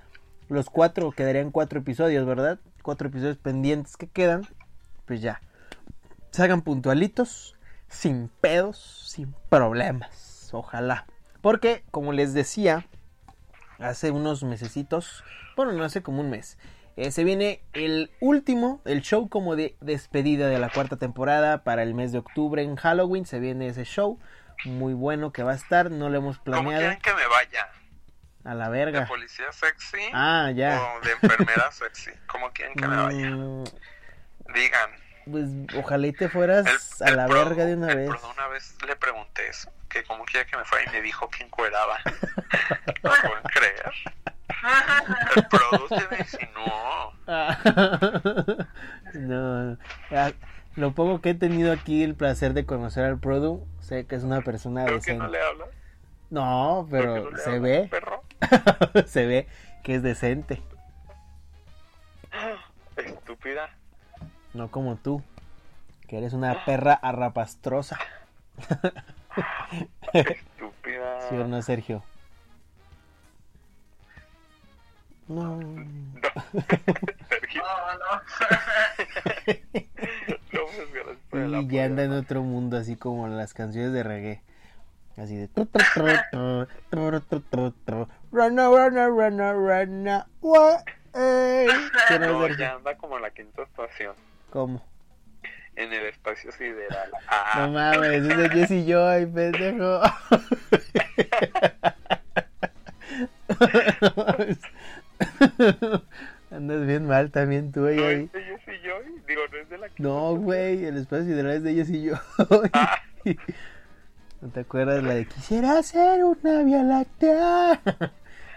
los 0.48 0.70
cuatro, 0.70 1.10
quedarían 1.10 1.50
cuatro 1.50 1.80
episodios, 1.80 2.26
¿verdad? 2.26 2.60
Cuatro 2.82 3.08
episodios 3.08 3.38
pendientes 3.38 3.96
que 3.96 4.06
quedan, 4.06 4.46
pues 5.06 5.22
ya. 5.22 5.40
Se 6.30 6.42
hagan 6.42 6.62
puntualitos, 6.62 7.56
sin 7.88 8.28
pedos, 8.40 9.08
sin 9.08 9.34
problemas. 9.48 10.50
Ojalá. 10.52 11.06
Porque, 11.40 11.82
como 11.90 12.12
les 12.12 12.34
decía, 12.34 12.86
hace 13.78 14.10
unos 14.10 14.44
mesecitos, 14.44 15.24
bueno, 15.56 15.72
no 15.72 15.82
hace 15.82 16.02
como 16.02 16.20
un 16.20 16.30
mes, 16.30 16.58
eh, 16.96 17.10
se 17.10 17.24
viene 17.24 17.62
el 17.74 18.10
último, 18.20 18.80
el 18.84 19.02
show 19.02 19.28
como 19.28 19.54
de 19.56 19.76
despedida 19.80 20.48
de 20.48 20.58
la 20.58 20.70
cuarta 20.70 20.96
temporada 20.96 21.62
para 21.64 21.82
el 21.82 21.94
mes 21.94 22.12
de 22.12 22.18
octubre 22.18 22.62
en 22.62 22.76
Halloween. 22.76 23.26
Se 23.26 23.38
viene 23.38 23.68
ese 23.68 23.84
show 23.84 24.18
muy 24.64 24.94
bueno 24.94 25.32
que 25.32 25.42
va 25.42 25.52
a 25.52 25.56
estar, 25.56 25.90
no 25.90 26.08
lo 26.08 26.16
hemos 26.18 26.38
¿Cómo 26.38 26.44
planeado. 26.62 26.78
quieren 26.80 27.00
que 27.00 27.12
me 27.14 27.26
vaya? 27.26 27.68
A 28.44 28.54
la 28.54 28.70
¿De 28.70 28.78
verga. 28.78 29.06
policía 29.06 29.50
sexy? 29.52 29.98
Ah, 30.12 30.50
ya. 30.54 30.80
¿O 30.96 31.00
de 31.04 31.12
enfermera 31.12 31.70
sexy? 31.72 32.12
¿Cómo 32.26 32.50
quieren 32.52 32.74
que 32.76 32.86
me 32.86 32.96
vaya? 32.96 33.30
Mm, 33.30 33.64
Digan. 34.54 34.90
pues 35.30 35.46
ojalá 35.76 36.06
y 36.06 36.12
te 36.12 36.28
fueras 36.28 36.64
El, 37.00 37.08
a 37.08 37.16
la 37.16 37.26
pro- 37.26 37.44
verga 37.44 37.64
de 37.64 37.74
una 37.74 37.90
el 37.90 37.96
vez. 37.96 38.08
pro 38.08 38.30
una 38.30 38.46
vez 38.46 38.76
le 38.86 38.94
pregunté 38.96 39.48
eso, 39.48 39.70
que 39.88 40.04
cómo 40.04 40.24
quiere 40.24 40.48
que 40.48 40.56
me 40.56 40.64
fuera 40.64 40.88
y 40.88 40.92
me 40.94 41.02
dijo 41.02 41.28
que 41.28 41.42
encueraba. 41.44 41.98
¿Lo 43.02 43.10
pueden 43.10 43.42
creer? 43.52 43.92
El 45.36 45.46
producto 45.48 45.96
me 46.10 46.18
insinuó. 46.18 47.12
Ah, 47.28 47.58
no, 49.14 49.76
ah, 50.12 50.32
lo 50.76 50.92
poco 50.92 51.20
que 51.20 51.30
he 51.30 51.34
tenido 51.34 51.72
aquí 51.72 52.02
el 52.02 52.14
placer 52.14 52.52
de 52.54 52.66
conocer 52.66 53.04
al 53.04 53.18
Produ, 53.18 53.66
sé 53.80 54.06
que 54.06 54.14
es 54.16 54.22
una 54.22 54.42
persona 54.42 54.84
Creo 54.84 54.96
que 55.00 55.12
decente. 55.12 55.24
no 55.24 55.28
le 55.30 55.42
hablas. 55.42 55.68
No, 56.30 56.86
que 56.88 56.96
pero 56.96 57.30
no 57.30 57.38
se 57.38 57.58
ve, 57.58 57.88
Perro. 57.90 58.22
se 59.06 59.26
ve 59.26 59.48
que 59.82 59.94
es 59.96 60.02
decente, 60.02 60.62
Estúpida. 62.96 63.70
no 64.54 64.70
como 64.70 64.96
tú, 64.96 65.22
que 66.08 66.18
eres 66.18 66.32
una 66.32 66.64
perra 66.66 66.94
arrapastrosa. 66.94 67.98
Estúpida. 70.12 71.20
¿Sí 71.28 71.36
o 71.36 71.46
no, 71.46 71.60
Sergio? 71.62 72.02
No. 75.28 75.58
Sergio. 77.28 77.62
No, 77.62 77.92
no. 77.98 78.22
No, 80.52 80.60
pues, 81.30 81.52
Y 81.62 81.68
ya 81.68 81.84
anda 81.84 82.04
en 82.04 82.12
otro 82.12 82.42
mundo, 82.42 82.76
así 82.76 82.96
como 82.96 83.26
las 83.28 83.52
canciones 83.54 83.92
de 83.92 84.02
reggae. 84.02 84.42
Así 85.16 85.34
de. 85.36 85.48
Rana, 88.32 88.68
rana, 88.70 89.08
rana, 89.08 89.52
rana. 89.52 90.26
No, 91.16 92.18
No, 92.20 92.48
ya 92.48 92.74
anda 92.74 92.94
como 92.98 93.16
en 93.16 93.22
la 93.22 93.30
quinta 93.30 93.62
estación. 93.62 94.14
¿Cómo? 94.50 94.82
En 95.74 95.90
el 95.92 96.06
espacio 96.06 96.52
sideral. 96.52 97.10
No 97.20 97.20
Ah, 97.28 97.68
mames, 97.72 98.22
es 98.22 98.36
de 98.36 98.48
Jesse 98.50 98.86
Joy, 98.86 99.26
pendejo. 99.26 100.02
Andas 106.50 106.86
bien 106.86 107.06
mal 107.06 107.30
también 107.30 107.72
tú, 107.72 107.80
¿No 107.80 107.86
ahí. 107.88 107.98
es 108.24 108.32
de 108.32 108.42
Jesse 108.42 108.80
Joy? 108.82 109.22
Digo, 109.26 109.42
no 109.50 109.58
es 109.58 109.68
de 109.68 109.78
la 109.78 109.88
No, 109.98 110.36
güey, 110.36 110.84
el 110.84 110.96
espacio 110.96 111.24
sideral 111.24 111.52
es 111.56 111.62
de 111.64 111.74
Jesse 111.74 112.02
Joy. 112.48 112.70
Ah. 112.72 113.00
¿No 114.40 114.48
te 114.50 114.60
acuerdas 114.60 115.02
la 115.02 115.14
de 115.14 115.26
quisiera 115.26 115.82
ser 115.82 116.22
una 116.24 116.62
vía 116.62 116.82
láctea? 116.82 117.80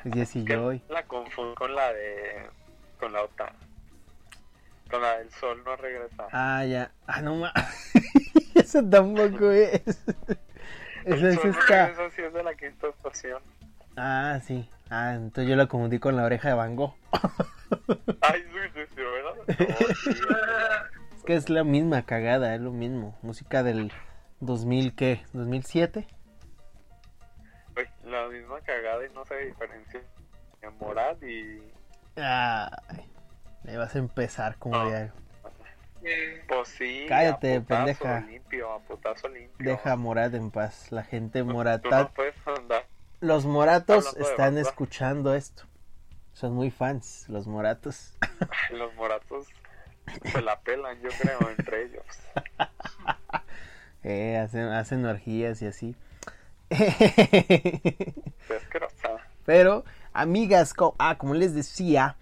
Es 0.06 0.14
Jesse 0.14 0.46
Que 0.46 0.56
Joy. 0.56 0.82
La 0.90 1.04
confundo 1.04 1.56
con 1.56 1.76
la 1.76 1.92
de. 1.92 2.48
con 3.00 3.12
la 3.12 3.24
otra. 3.24 3.52
Con 4.90 5.02
la 5.02 5.18
del 5.18 5.30
sol 5.32 5.62
no 5.66 5.76
regresa. 5.76 6.28
Ah, 6.32 6.64
ya. 6.66 6.92
Ah, 7.06 7.22
no 7.22 7.36
mames. 7.36 7.54
Eso 8.56 8.82
tampoco 8.84 9.52
es. 9.52 9.82
Eso 9.86 9.98
el 11.06 11.26
es 11.26 11.36
sol 11.36 11.52
no 11.52 11.60
esta. 11.60 11.88
regresa 11.88 12.16
sí 12.16 12.22
es 12.22 12.34
de 12.34 12.44
la 12.44 12.56
quinta 12.56 12.88
estación. 12.88 13.42
Ah, 14.02 14.40
sí. 14.44 14.70
Ah, 14.90 15.14
entonces 15.16 15.50
yo 15.50 15.56
la 15.58 15.68
confundí 15.68 16.00
con 16.00 16.16
la 16.16 16.24
oreja 16.24 16.48
de 16.50 16.54
Van 16.56 16.76
Gogh. 16.76 16.96
Ay, 18.22 18.44
¿verdad? 18.96 19.36
No, 20.30 21.16
Es 21.18 21.24
que 21.26 21.36
es 21.36 21.50
la 21.50 21.64
misma 21.64 22.04
cagada, 22.06 22.56
es 22.56 22.62
lo 22.62 22.72
mismo. 22.72 23.18
Música 23.22 23.62
del 23.62 23.92
2000, 24.40 24.96
¿qué? 24.96 25.22
¿2007? 25.34 26.08
Güey, 27.74 27.88
la 28.06 28.28
misma 28.30 28.62
cagada 28.62 29.06
y 29.06 29.10
no 29.14 29.26
se 29.26 29.36
diferencia. 29.38 30.02
Morad 30.80 31.22
y. 31.22 31.62
Ay, 32.16 33.06
ahí 33.68 33.76
vas 33.78 33.96
a 33.96 34.00
empezar 34.00 34.58
como 34.58 34.78
No. 34.78 34.88
diario. 34.88 35.12
Pues 36.48 36.70
sí. 36.70 37.06
Cállate, 37.10 37.58
a 37.58 37.62
pendeja. 37.62 38.22
limpio, 38.22 38.72
a 38.74 39.28
limpio. 39.28 39.54
Deja 39.60 39.92
a 39.92 39.96
Morat 39.98 40.34
en 40.34 40.52
paz. 40.52 40.92
La 40.92 41.04
gente 41.04 41.40
Tú 41.40 41.46
no 41.48 41.54
morata. 41.54 42.10
puedes 42.16 42.36
andar. 42.48 42.86
Los 43.22 43.46
moratos 43.46 44.16
están 44.18 44.58
escuchando 44.58 45.34
esto. 45.36 45.64
Son 46.34 46.54
muy 46.54 46.72
fans, 46.72 47.26
los 47.28 47.48
moratos. 47.48 48.14
Los 48.72 48.94
moratos 48.96 49.48
se 50.32 50.42
la 50.42 50.60
pelan, 50.62 50.98
yo 51.02 51.10
creo, 51.20 51.50
entre 51.58 51.84
ellos. 51.86 52.06
Eh, 54.02 54.38
hacen, 54.38 54.70
hacen 54.70 55.06
orgías 55.06 55.62
y 55.62 55.66
así. 55.68 55.94
Pero, 59.46 59.84
amigas, 60.14 60.74
co- 60.74 60.96
ah, 61.00 61.18
como 61.18 61.34
les 61.34 61.54
decía, 61.54 62.16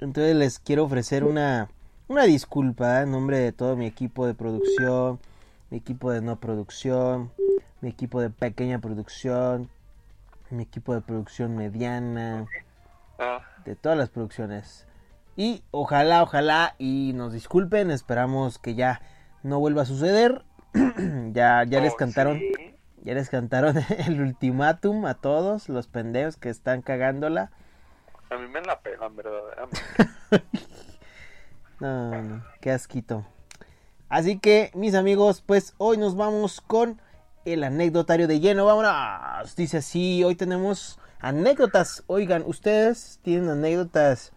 entonces 0.00 0.36
les 0.36 0.58
quiero 0.60 0.84
ofrecer 0.84 1.24
una, 1.24 1.68
una 2.08 2.22
disculpa 2.24 3.02
en 3.02 3.10
nombre 3.10 3.38
de 3.38 3.50
todo 3.52 3.74
mi 3.76 3.86
equipo 3.86 4.24
de 4.26 4.34
producción, 4.34 5.18
mi 5.70 5.78
equipo 5.78 6.12
de 6.12 6.20
no 6.20 6.36
producción, 6.38 7.32
mi 7.80 7.88
equipo 7.88 8.20
de 8.20 8.30
pequeña 8.30 8.78
producción, 8.78 9.68
mi 10.50 10.62
equipo 10.62 10.94
de 10.94 11.00
producción 11.00 11.56
mediana, 11.56 12.46
Ah, 13.18 13.40
de 13.64 13.76
todas 13.76 13.96
las 13.96 14.10
producciones. 14.10 14.86
Y 15.36 15.62
ojalá, 15.70 16.22
ojalá, 16.22 16.74
y 16.78 17.12
nos 17.14 17.32
disculpen, 17.32 17.90
esperamos 17.90 18.58
que 18.58 18.74
ya 18.74 19.00
no 19.42 19.58
vuelva 19.58 19.82
a 19.82 19.86
suceder. 19.86 20.44
ya, 21.32 21.64
ya 21.64 21.80
les 21.80 21.94
oh, 21.94 21.96
cantaron. 21.96 22.38
sí. 22.38 22.52
Ya 23.02 23.14
les 23.14 23.30
cantaron 23.30 23.76
el 24.06 24.20
ultimátum 24.20 25.06
a 25.06 25.14
todos 25.14 25.68
los 25.68 25.86
pendejos 25.86 26.36
que 26.36 26.50
están 26.50 26.82
cagándola. 26.82 27.52
A 28.30 28.36
mí 28.36 28.48
me 28.48 28.60
la 28.62 28.80
pelan, 28.80 29.14
verdaderamente. 29.14 29.80
No, 31.78 32.22
no, 32.22 32.42
qué 32.62 32.70
asquito. 32.70 33.26
Así 34.08 34.38
que, 34.38 34.70
mis 34.74 34.94
amigos, 34.94 35.42
pues 35.44 35.74
hoy 35.76 35.98
nos 35.98 36.16
vamos 36.16 36.62
con 36.62 37.02
el 37.46 37.62
anecdotario 37.64 38.26
de 38.26 38.40
lleno. 38.40 38.66
Vámonos. 38.66 39.54
Dice 39.56 39.78
así, 39.78 40.24
hoy 40.24 40.34
tenemos 40.34 40.98
anécdotas. 41.20 42.02
Oigan, 42.08 42.42
ustedes 42.44 43.20
tienen 43.22 43.48
anécdotas 43.48 44.32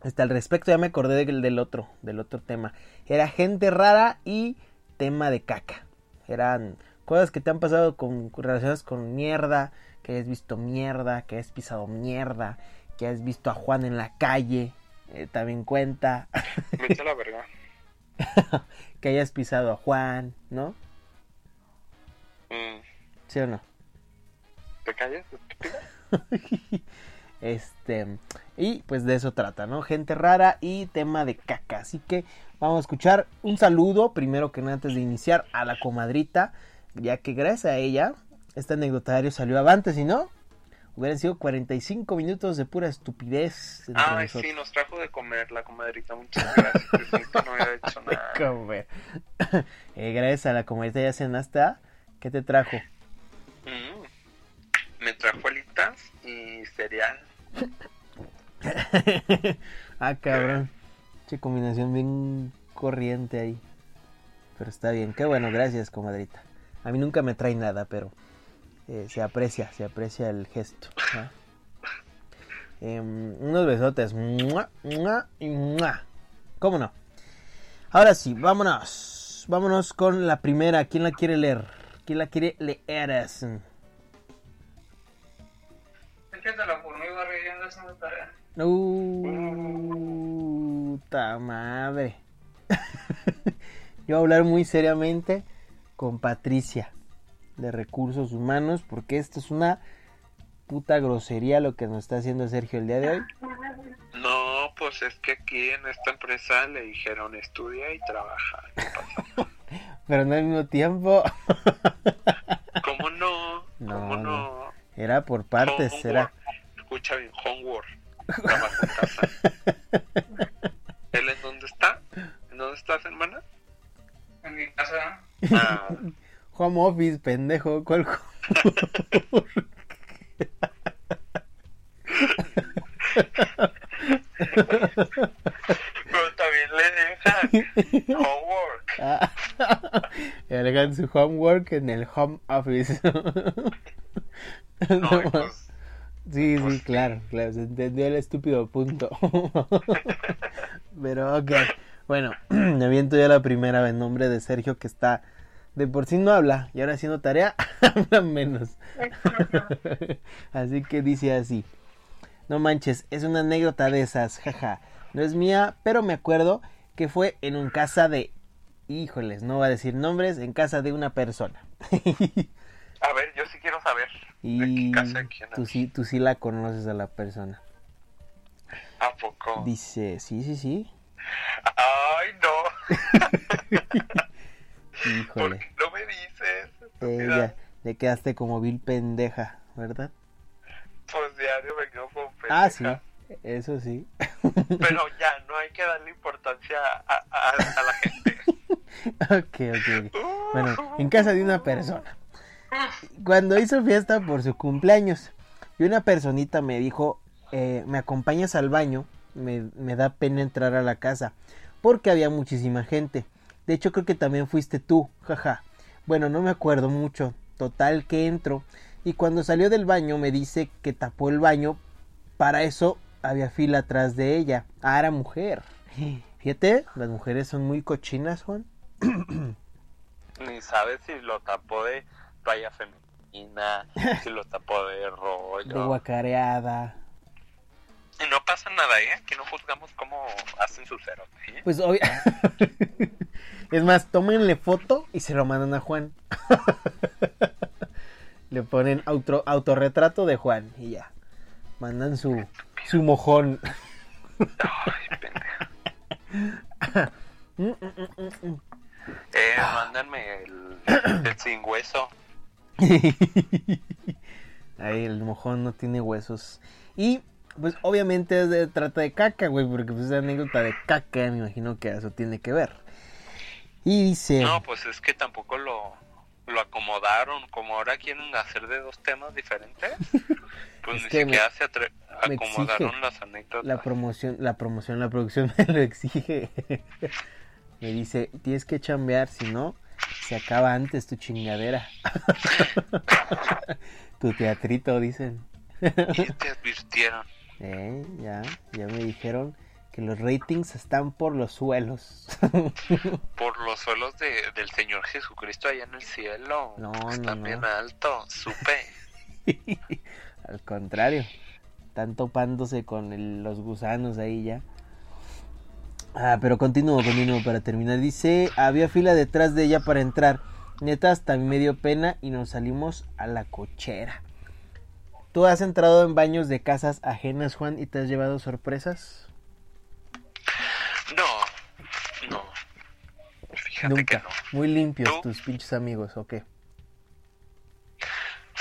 hasta 0.00 0.22
al 0.22 0.30
respecto. 0.30 0.70
Ya 0.70 0.78
me 0.78 0.86
acordé 0.86 1.24
del, 1.24 1.42
del 1.42 1.58
otro, 1.58 1.88
del 2.02 2.18
otro 2.18 2.40
tema. 2.40 2.72
Era 3.06 3.28
gente 3.28 3.70
rara 3.70 4.20
y 4.24 4.56
tema 4.96 5.30
de 5.30 5.42
caca. 5.42 5.84
Eran 6.28 6.76
cosas 7.04 7.30
que 7.30 7.40
te 7.40 7.50
han 7.50 7.60
pasado 7.60 7.96
con 7.96 8.32
relacionadas 8.34 8.82
con 8.82 9.14
mierda, 9.14 9.72
que 10.02 10.12
hayas 10.12 10.28
visto 10.28 10.56
mierda, 10.56 11.22
que 11.22 11.36
hayas 11.36 11.52
pisado 11.52 11.86
mierda, 11.86 12.58
que 12.96 13.06
has 13.06 13.22
visto 13.22 13.50
a 13.50 13.54
Juan 13.54 13.84
en 13.84 13.96
la 13.98 14.16
calle. 14.16 14.72
eh, 15.12 15.26
también 15.30 15.64
cuenta 15.64 16.28
Me 16.78 16.94
la 17.04 17.14
verga. 17.14 17.44
que 19.00 19.08
hayas 19.10 19.30
pisado 19.32 19.72
a 19.72 19.76
Juan, 19.76 20.34
¿no? 20.48 20.74
Mm, 22.50 22.80
¿Sí 23.28 23.40
o 23.40 23.46
no? 23.46 23.60
¿Te 24.84 24.94
callas? 24.94 25.24
Este, 27.40 28.18
y 28.58 28.82
pues 28.82 29.04
de 29.04 29.14
eso 29.14 29.32
trata, 29.32 29.66
¿no? 29.66 29.80
Gente 29.80 30.14
rara 30.14 30.58
y 30.60 30.86
tema 30.86 31.24
de 31.24 31.36
caca. 31.36 31.78
Así 31.78 31.98
que 31.98 32.24
vamos 32.58 32.76
a 32.76 32.80
escuchar 32.80 33.26
un 33.42 33.56
saludo, 33.56 34.12
primero 34.12 34.52
que 34.52 34.60
nada, 34.60 34.74
antes 34.74 34.94
de 34.94 35.00
iniciar, 35.00 35.46
a 35.52 35.64
la 35.64 35.78
comadrita, 35.80 36.52
ya 36.94 37.16
que 37.16 37.32
gracias 37.32 37.72
a 37.72 37.76
ella, 37.78 38.12
este 38.56 38.74
anecdotario 38.74 39.30
salió 39.30 39.58
avante, 39.58 39.94
si 39.94 40.04
no, 40.04 40.28
hubieran 40.96 41.18
sido 41.18 41.38
45 41.38 42.14
minutos 42.14 42.58
de 42.58 42.66
pura 42.66 42.88
estupidez. 42.88 43.84
Ay, 43.94 44.24
nosotros. 44.24 44.50
sí, 44.50 44.54
nos 44.54 44.70
trajo 44.70 44.98
de 44.98 45.08
comer 45.08 45.50
la 45.50 45.62
comadrita. 45.62 46.14
Muchas 46.14 46.44
gracias. 46.54 46.84
No 47.46 47.52
había 47.52 47.74
hecho 47.74 48.02
nada. 48.06 48.32
Comer. 48.36 48.86
Eh, 49.96 50.12
gracias 50.12 50.46
a 50.46 50.52
la 50.52 50.64
comadrita 50.64 51.00
ya 51.00 51.12
cenaste, 51.12 51.60
¿ah? 51.60 51.80
¿Qué 52.20 52.30
te 52.30 52.42
trajo? 52.42 52.76
Mm. 53.64 55.04
Me 55.04 55.14
trajo 55.14 55.48
alitas 55.48 55.98
y 56.22 56.66
cereal. 56.76 57.18
ah, 60.00 60.14
cabrón. 60.16 60.68
Che, 61.26 61.40
combinación 61.40 61.94
bien 61.94 62.52
corriente 62.74 63.40
ahí. 63.40 63.58
Pero 64.58 64.68
está 64.68 64.90
bien. 64.90 65.14
Qué 65.14 65.24
bueno, 65.24 65.50
gracias, 65.50 65.90
comadrita. 65.90 66.42
A 66.84 66.92
mí 66.92 66.98
nunca 66.98 67.22
me 67.22 67.34
trae 67.34 67.54
nada, 67.54 67.86
pero 67.86 68.12
eh, 68.86 69.06
se 69.08 69.22
aprecia, 69.22 69.72
se 69.72 69.84
aprecia 69.84 70.28
el 70.28 70.46
gesto. 70.46 70.88
Em, 72.82 73.34
unos 73.40 73.64
besotes. 73.64 74.12
Mua, 74.12 74.68
mua 74.82 75.26
y 75.38 75.48
mua. 75.48 76.02
¿Cómo 76.58 76.78
no? 76.78 76.92
Ahora 77.90 78.14
sí, 78.14 78.34
vámonos. 78.34 79.46
Vámonos 79.48 79.94
con 79.94 80.26
la 80.26 80.42
primera. 80.42 80.84
¿Quién 80.84 81.02
la 81.04 81.12
quiere 81.12 81.38
leer? 81.38 81.79
¿Quién 82.10 82.18
la 82.18 82.26
quiere 82.26 82.56
leer? 82.58 83.08
Échatela 83.08 83.62
por 86.82 86.98
mí, 86.98 87.06
Barry, 87.08 87.44
yo 87.44 87.52
ando 87.52 87.66
haciendo 87.66 87.94
tarea. 87.94 88.32
Uh, 88.56 89.22
puta 90.98 91.38
madre. 91.38 92.16
Yo 94.08 94.16
voy 94.16 94.16
a 94.16 94.18
hablar 94.18 94.42
muy 94.42 94.64
seriamente 94.64 95.44
con 95.94 96.18
Patricia 96.18 96.90
de 97.56 97.70
Recursos 97.70 98.32
Humanos 98.32 98.82
porque 98.90 99.16
esto 99.16 99.38
es 99.38 99.52
una 99.52 99.80
puta 100.66 100.98
grosería 100.98 101.60
lo 101.60 101.76
que 101.76 101.86
nos 101.86 101.98
está 101.98 102.16
haciendo 102.16 102.48
Sergio 102.48 102.80
el 102.80 102.88
día 102.88 102.98
de 102.98 103.08
hoy. 103.08 103.20
No, 104.14 104.74
pues 104.76 105.00
es 105.02 105.14
que 105.20 105.30
aquí 105.30 105.70
en 105.70 105.86
esta 105.86 106.10
empresa 106.10 106.66
le 106.66 106.82
dijeron 106.82 107.36
estudia 107.36 107.94
y 107.94 108.00
trabaja. 108.00 108.64
¿Qué 108.74 108.82
pasa? 109.36 109.48
Pero 110.10 110.24
no 110.24 110.34
al 110.34 110.42
mismo 110.42 110.66
tiempo. 110.66 111.22
¿Cómo 112.84 113.10
no? 113.10 113.64
No, 113.78 113.94
¿Cómo 113.94 114.16
no. 114.16 114.22
no? 114.32 114.72
Era 114.96 115.24
por 115.24 115.44
partes, 115.46 115.92
Homework. 115.92 116.04
era. 116.04 116.32
Escucha 116.76 117.14
bien, 117.14 117.30
homework. 117.44 117.86
Trabajo 118.42 118.74
en 118.82 118.88
casa. 118.88 119.22
¿Él 121.12 121.28
en 121.28 121.42
dónde 121.42 121.66
está? 121.66 122.00
¿En 122.50 122.58
dónde 122.58 122.76
estás, 122.76 123.04
hermana? 123.04 123.40
En 124.42 124.56
mi 124.56 124.66
casa, 124.72 125.20
Ah, 125.52 125.90
Home 126.54 126.80
office, 126.80 127.20
pendejo. 127.20 127.84
¿Cuál 127.84 128.04
pero 128.04 128.18
le 136.68 136.84
dejan 137.10 137.50
homework. 138.16 138.92
Ah, 138.98 139.32
hagan 140.50 140.94
su 140.94 141.08
homework 141.12 141.72
en 141.72 141.90
el 141.90 142.06
home 142.14 142.38
office. 142.48 143.00
No, 143.04 143.12
No, 145.00 145.22
y 145.22 145.28
pues, 145.30 145.70
Sí, 146.32 146.56
Pues 146.60 146.74
sí, 146.74 146.80
sí. 146.80 146.84
claro, 146.84 147.20
claro, 147.30 147.52
se 147.52 147.62
entendió 147.62 148.06
el 148.06 148.14
estúpido 148.14 148.66
punto. 148.68 149.10
Pero 151.02 151.36
ok, 151.36 151.50
bueno, 152.06 152.32
me 152.48 152.84
aviento 152.84 153.16
ya 153.16 153.28
la 153.28 153.42
primera 153.42 153.88
en 153.88 153.98
nombre 153.98 154.28
de 154.28 154.40
Sergio 154.40 154.78
que 154.78 154.86
está, 154.86 155.22
de 155.74 155.86
por 155.88 156.06
sí 156.06 156.18
no 156.18 156.30
habla 156.32 156.70
y 156.74 156.80
ahora 156.80 156.94
haciendo 156.94 157.20
tarea 157.20 157.54
habla 157.80 158.20
menos. 158.20 158.70
así 160.52 160.82
que 160.82 161.02
dice 161.02 161.34
así, 161.34 161.64
no 162.48 162.58
manches, 162.58 163.06
es 163.10 163.24
una 163.24 163.40
anécdota 163.40 163.90
de 163.90 164.02
esas, 164.02 164.38
jaja, 164.38 164.80
no 165.12 165.22
es 165.22 165.34
mía, 165.34 165.76
pero 165.82 166.02
me 166.02 166.14
acuerdo 166.14 166.62
que 166.96 167.08
fue 167.08 167.36
en 167.40 167.56
un 167.56 167.70
casa 167.70 168.08
de, 168.08 168.32
híjoles, 168.88 169.42
no 169.42 169.58
va 169.58 169.66
a 169.66 169.70
decir 169.70 169.94
nombres, 169.94 170.38
en 170.38 170.52
casa 170.52 170.82
de 170.82 170.92
una 170.92 171.14
persona. 171.14 171.64
a 171.90 173.12
ver, 173.12 173.32
yo 173.34 173.44
sí 173.46 173.58
quiero 173.60 173.80
saber. 173.82 174.08
¿De 174.42 174.48
y 174.48 174.90
qué 174.90 175.00
casa 175.00 175.24
quién 175.26 175.50
tú 175.54 175.66
sí, 175.66 175.86
tú 175.86 176.04
sí 176.04 176.18
la 176.18 176.34
conoces 176.34 176.86
a 176.86 176.94
la 176.94 177.08
persona. 177.08 177.60
¿A 178.98 179.14
poco? 179.16 179.62
Dice, 179.64 180.20
sí, 180.20 180.42
sí, 180.42 180.56
sí. 180.56 180.90
Ay, 181.76 182.28
no. 182.42 182.96
¿Por 185.02 185.20
Híjole. 185.20 185.58
qué 185.58 185.74
no 185.78 185.90
me 185.90 186.06
dices? 186.06 186.70
Eh, 187.00 187.26
ya, 187.28 187.54
le 187.84 187.96
quedaste 187.96 188.34
como 188.34 188.60
vil 188.60 188.80
pendeja, 188.80 189.58
¿verdad? 189.74 190.10
Pues 191.10 191.36
diario 191.36 191.74
me 191.78 191.88
quedo 191.90 192.08
con 192.08 192.26
Ah, 192.48 192.68
sí. 192.70 192.84
Eso 193.42 193.78
sí. 193.80 194.06
Pero 194.52 195.00
ya, 195.18 195.44
no 195.48 195.56
hay 195.56 195.70
que 195.72 195.82
darle 195.82 196.10
importancia 196.10 196.76
a, 197.06 197.14
a- 197.30 197.50
a 197.50 197.82
la 197.82 197.92
gente. 197.94 198.38
ok, 199.20 199.78
ok, 199.78 200.06
ok. 200.06 200.22
Bueno, 200.52 200.76
en 200.98 201.08
casa 201.08 201.32
de 201.32 201.42
una 201.42 201.62
persona. 201.62 202.16
Cuando 203.24 203.58
hizo 203.58 203.82
fiesta 203.84 204.20
por 204.20 204.42
su 204.42 204.54
cumpleaños, 204.56 205.30
y 205.78 205.84
una 205.84 206.02
personita 206.02 206.60
me 206.62 206.78
dijo, 206.78 207.20
eh, 207.52 207.84
¿me 207.86 207.98
acompañas 207.98 208.54
al 208.54 208.68
baño? 208.68 209.04
Me, 209.34 209.68
me 209.76 209.96
da 209.96 210.10
pena 210.14 210.42
entrar 210.42 210.74
a 210.74 210.82
la 210.82 210.96
casa, 210.96 211.32
porque 211.80 212.10
había 212.10 212.30
muchísima 212.30 212.84
gente. 212.84 213.24
De 213.66 213.74
hecho, 213.74 213.92
creo 213.92 214.04
que 214.04 214.14
también 214.14 214.48
fuiste 214.48 214.80
tú, 214.80 215.08
jaja. 215.22 215.62
Bueno, 216.06 216.28
no 216.28 216.42
me 216.42 216.50
acuerdo 216.50 216.88
mucho. 216.88 217.32
Total 217.56 218.06
que 218.06 218.26
entro, 218.26 218.64
y 219.04 219.12
cuando 219.12 219.44
salió 219.44 219.70
del 219.70 219.84
baño 219.84 220.18
me 220.18 220.32
dice 220.32 220.70
que 220.82 220.92
tapó 220.92 221.28
el 221.28 221.38
baño. 221.38 221.76
Para 222.36 222.62
eso 222.62 222.96
había 223.22 223.50
fila 223.50 223.78
atrás 223.78 224.16
de 224.16 224.36
ella. 224.36 224.64
Ah, 224.82 224.98
era 224.98 225.10
mujer. 225.10 225.62
Fíjate, 226.38 226.86
las 226.94 227.08
mujeres 227.08 227.48
son 227.48 227.62
muy 227.62 227.82
cochinas, 227.82 228.42
Juan. 228.42 228.64
Ni 229.00 230.60
sabes 230.62 231.00
si 231.04 231.18
lo 231.20 231.40
tapó 231.40 231.84
de 231.84 232.04
toalla 232.44 232.70
femenina, 232.70 233.86
si 234.22 234.30
lo 234.30 234.44
tapó 234.44 234.86
de 234.86 234.96
De 234.96 235.10
rollo. 235.10 235.86
guacareada. 235.86 236.96
Y 238.24 238.30
no 238.30 238.36
pasa 238.46 238.70
nada, 238.70 239.00
¿eh? 239.00 239.12
Aquí 239.16 239.34
no 239.36 239.44
juzgamos 239.46 239.90
cómo 239.96 240.16
hacen 240.58 240.86
su 240.86 240.96
cero. 241.04 241.24
¿eh? 241.48 241.60
Pues 241.64 241.80
obvio. 241.80 242.00
es 243.70 243.82
más, 243.82 244.06
tómenle 244.06 244.56
foto 244.56 245.06
y 245.12 245.20
se 245.20 245.34
lo 245.34 245.44
mandan 245.44 245.74
a 245.74 245.80
Juan. 245.80 246.12
Le 248.50 248.62
ponen 248.62 249.02
auto, 249.06 249.42
autorretrato 249.46 250.26
de 250.26 250.36
Juan 250.36 250.72
y 250.78 250.90
ya. 250.90 251.10
Mandan 251.78 252.16
su, 252.18 252.44
su 252.86 253.02
mojón. 253.02 253.60
Ay, 254.58 255.20
mm. 257.56 257.72
Eh, 259.32 259.56
mándenme 259.58 260.44
el, 260.44 260.78
el 261.26 261.38
sin 261.38 261.62
hueso. 261.64 262.08
Ahí 264.78 265.04
el 265.04 265.22
mojón 265.22 265.64
no 265.64 265.72
tiene 265.72 266.00
huesos. 266.00 266.60
Y 266.96 267.22
pues 267.60 267.74
obviamente 267.82 268.42
es 268.42 268.50
de, 268.50 268.66
trata 268.66 269.00
de 269.00 269.12
caca, 269.12 269.48
güey, 269.48 269.66
porque 269.66 269.92
pues 269.92 270.06
es 270.06 270.12
anécdota 270.12 270.62
de 270.62 270.74
caca, 270.86 271.20
me 271.30 271.38
imagino 271.38 271.78
que 271.78 271.90
eso 271.90 272.10
tiene 272.10 272.40
que 272.40 272.52
ver. 272.52 272.76
Y 273.84 274.10
dice... 274.10 274.42
No, 274.42 274.62
pues 274.62 274.86
es 274.86 275.00
que 275.00 275.14
tampoco 275.14 275.58
lo, 275.58 275.94
lo 276.46 276.60
acomodaron. 276.60 277.46
Como 277.48 277.74
ahora 277.74 277.96
quieren 277.96 278.34
hacer 278.34 278.66
de 278.66 278.80
dos 278.80 278.98
temas 279.02 279.34
diferentes, 279.34 279.92
pues 280.80 280.96
Es 280.98 281.02
ni 281.04 281.08
que 281.10 281.26
me- 281.26 281.32
siquiera 281.32 281.50
se 281.50 281.64
atre- 281.64 281.92
me 282.28 282.34
acomodaron 282.34 282.88
exige 282.88 283.00
las 283.00 283.22
anécdotas. 283.22 283.64
La 283.64 283.82
promoción, 283.82 284.36
la 284.40 284.56
promoción, 284.56 284.98
la 285.00 285.08
producción 285.08 285.52
me 285.58 285.64
lo 285.66 285.80
exige. 285.80 286.50
me 287.80 287.92
dice, 287.92 288.30
tienes 288.42 288.64
que 288.64 288.80
chambear, 288.80 289.28
si 289.28 289.50
no, 289.52 289.74
se 290.22 290.36
acaba 290.36 290.74
antes 290.74 291.06
tu 291.06 291.16
chingadera. 291.16 291.88
tu 294.20 294.32
teatrito, 294.34 295.00
dicen. 295.00 295.44
Y 295.80 296.32
te 296.32 296.50
advirtieron. 296.50 297.26
Eh, 297.60 298.04
ya, 298.22 298.42
ya 298.72 298.86
me 298.86 299.04
dijeron 299.04 299.56
que 299.92 300.02
los 300.02 300.18
ratings 300.18 300.74
están 300.74 301.12
por 301.12 301.34
los 301.34 301.52
suelos. 301.52 302.28
Por 303.36 303.58
los 303.60 303.80
suelos 303.80 304.16
de, 304.18 304.30
del 304.54 304.70
Señor 304.70 305.04
Jesucristo 305.06 305.68
allá 305.68 305.84
en 305.84 305.94
el 305.94 306.02
cielo. 306.02 306.74
No, 306.78 306.92
no, 306.92 307.10
Están 307.10 307.40
no. 307.40 307.46
bien 307.46 307.64
altos, 307.64 308.32
supe. 308.32 309.60
Al 310.46 310.60
contrario, 310.62 311.24
están 311.88 312.14
topándose 312.16 312.84
con 312.84 313.12
el- 313.12 313.42
los 313.42 313.60
gusanos 313.60 314.18
ahí 314.18 314.42
ya. 314.44 314.60
Ah, 316.14 316.38
pero 316.40 316.58
continúo, 316.58 316.96
continúo 316.96 317.42
para 317.44 317.60
terminar. 317.60 318.00
Dice, 318.00 318.50
había 318.56 318.88
fila 318.88 319.14
detrás 319.14 319.54
de 319.54 319.64
ella 319.64 319.80
para 319.80 320.00
entrar. 320.00 320.40
Neta, 320.80 321.10
hasta 321.10 321.36
me 321.36 321.58
dio 321.58 321.76
pena 321.78 322.16
y 322.20 322.30
nos 322.30 322.50
salimos 322.50 323.04
a 323.16 323.26
la 323.26 323.44
cochera. 323.44 324.22
¿Tú 325.32 325.46
has 325.46 325.60
entrado 325.60 326.04
en 326.04 326.16
baños 326.16 326.48
de 326.48 326.60
casas 326.62 326.98
ajenas, 327.04 327.54
Juan, 327.54 327.78
y 327.78 327.86
te 327.86 328.00
has 328.00 328.08
llevado 328.08 328.38
sorpresas? 328.40 329.28
No, 331.16 332.30
no. 332.30 332.42
Fíjate 333.52 333.94
que 333.94 334.16
Nunca. 334.16 334.18
no. 334.52 334.58
Muy 334.58 334.68
limpios 334.68 335.08
¿Tú? 335.08 335.20
tus 335.22 335.42
pinches 335.42 335.72
amigos, 335.72 336.16
¿o 336.16 336.26
qué? 336.26 336.42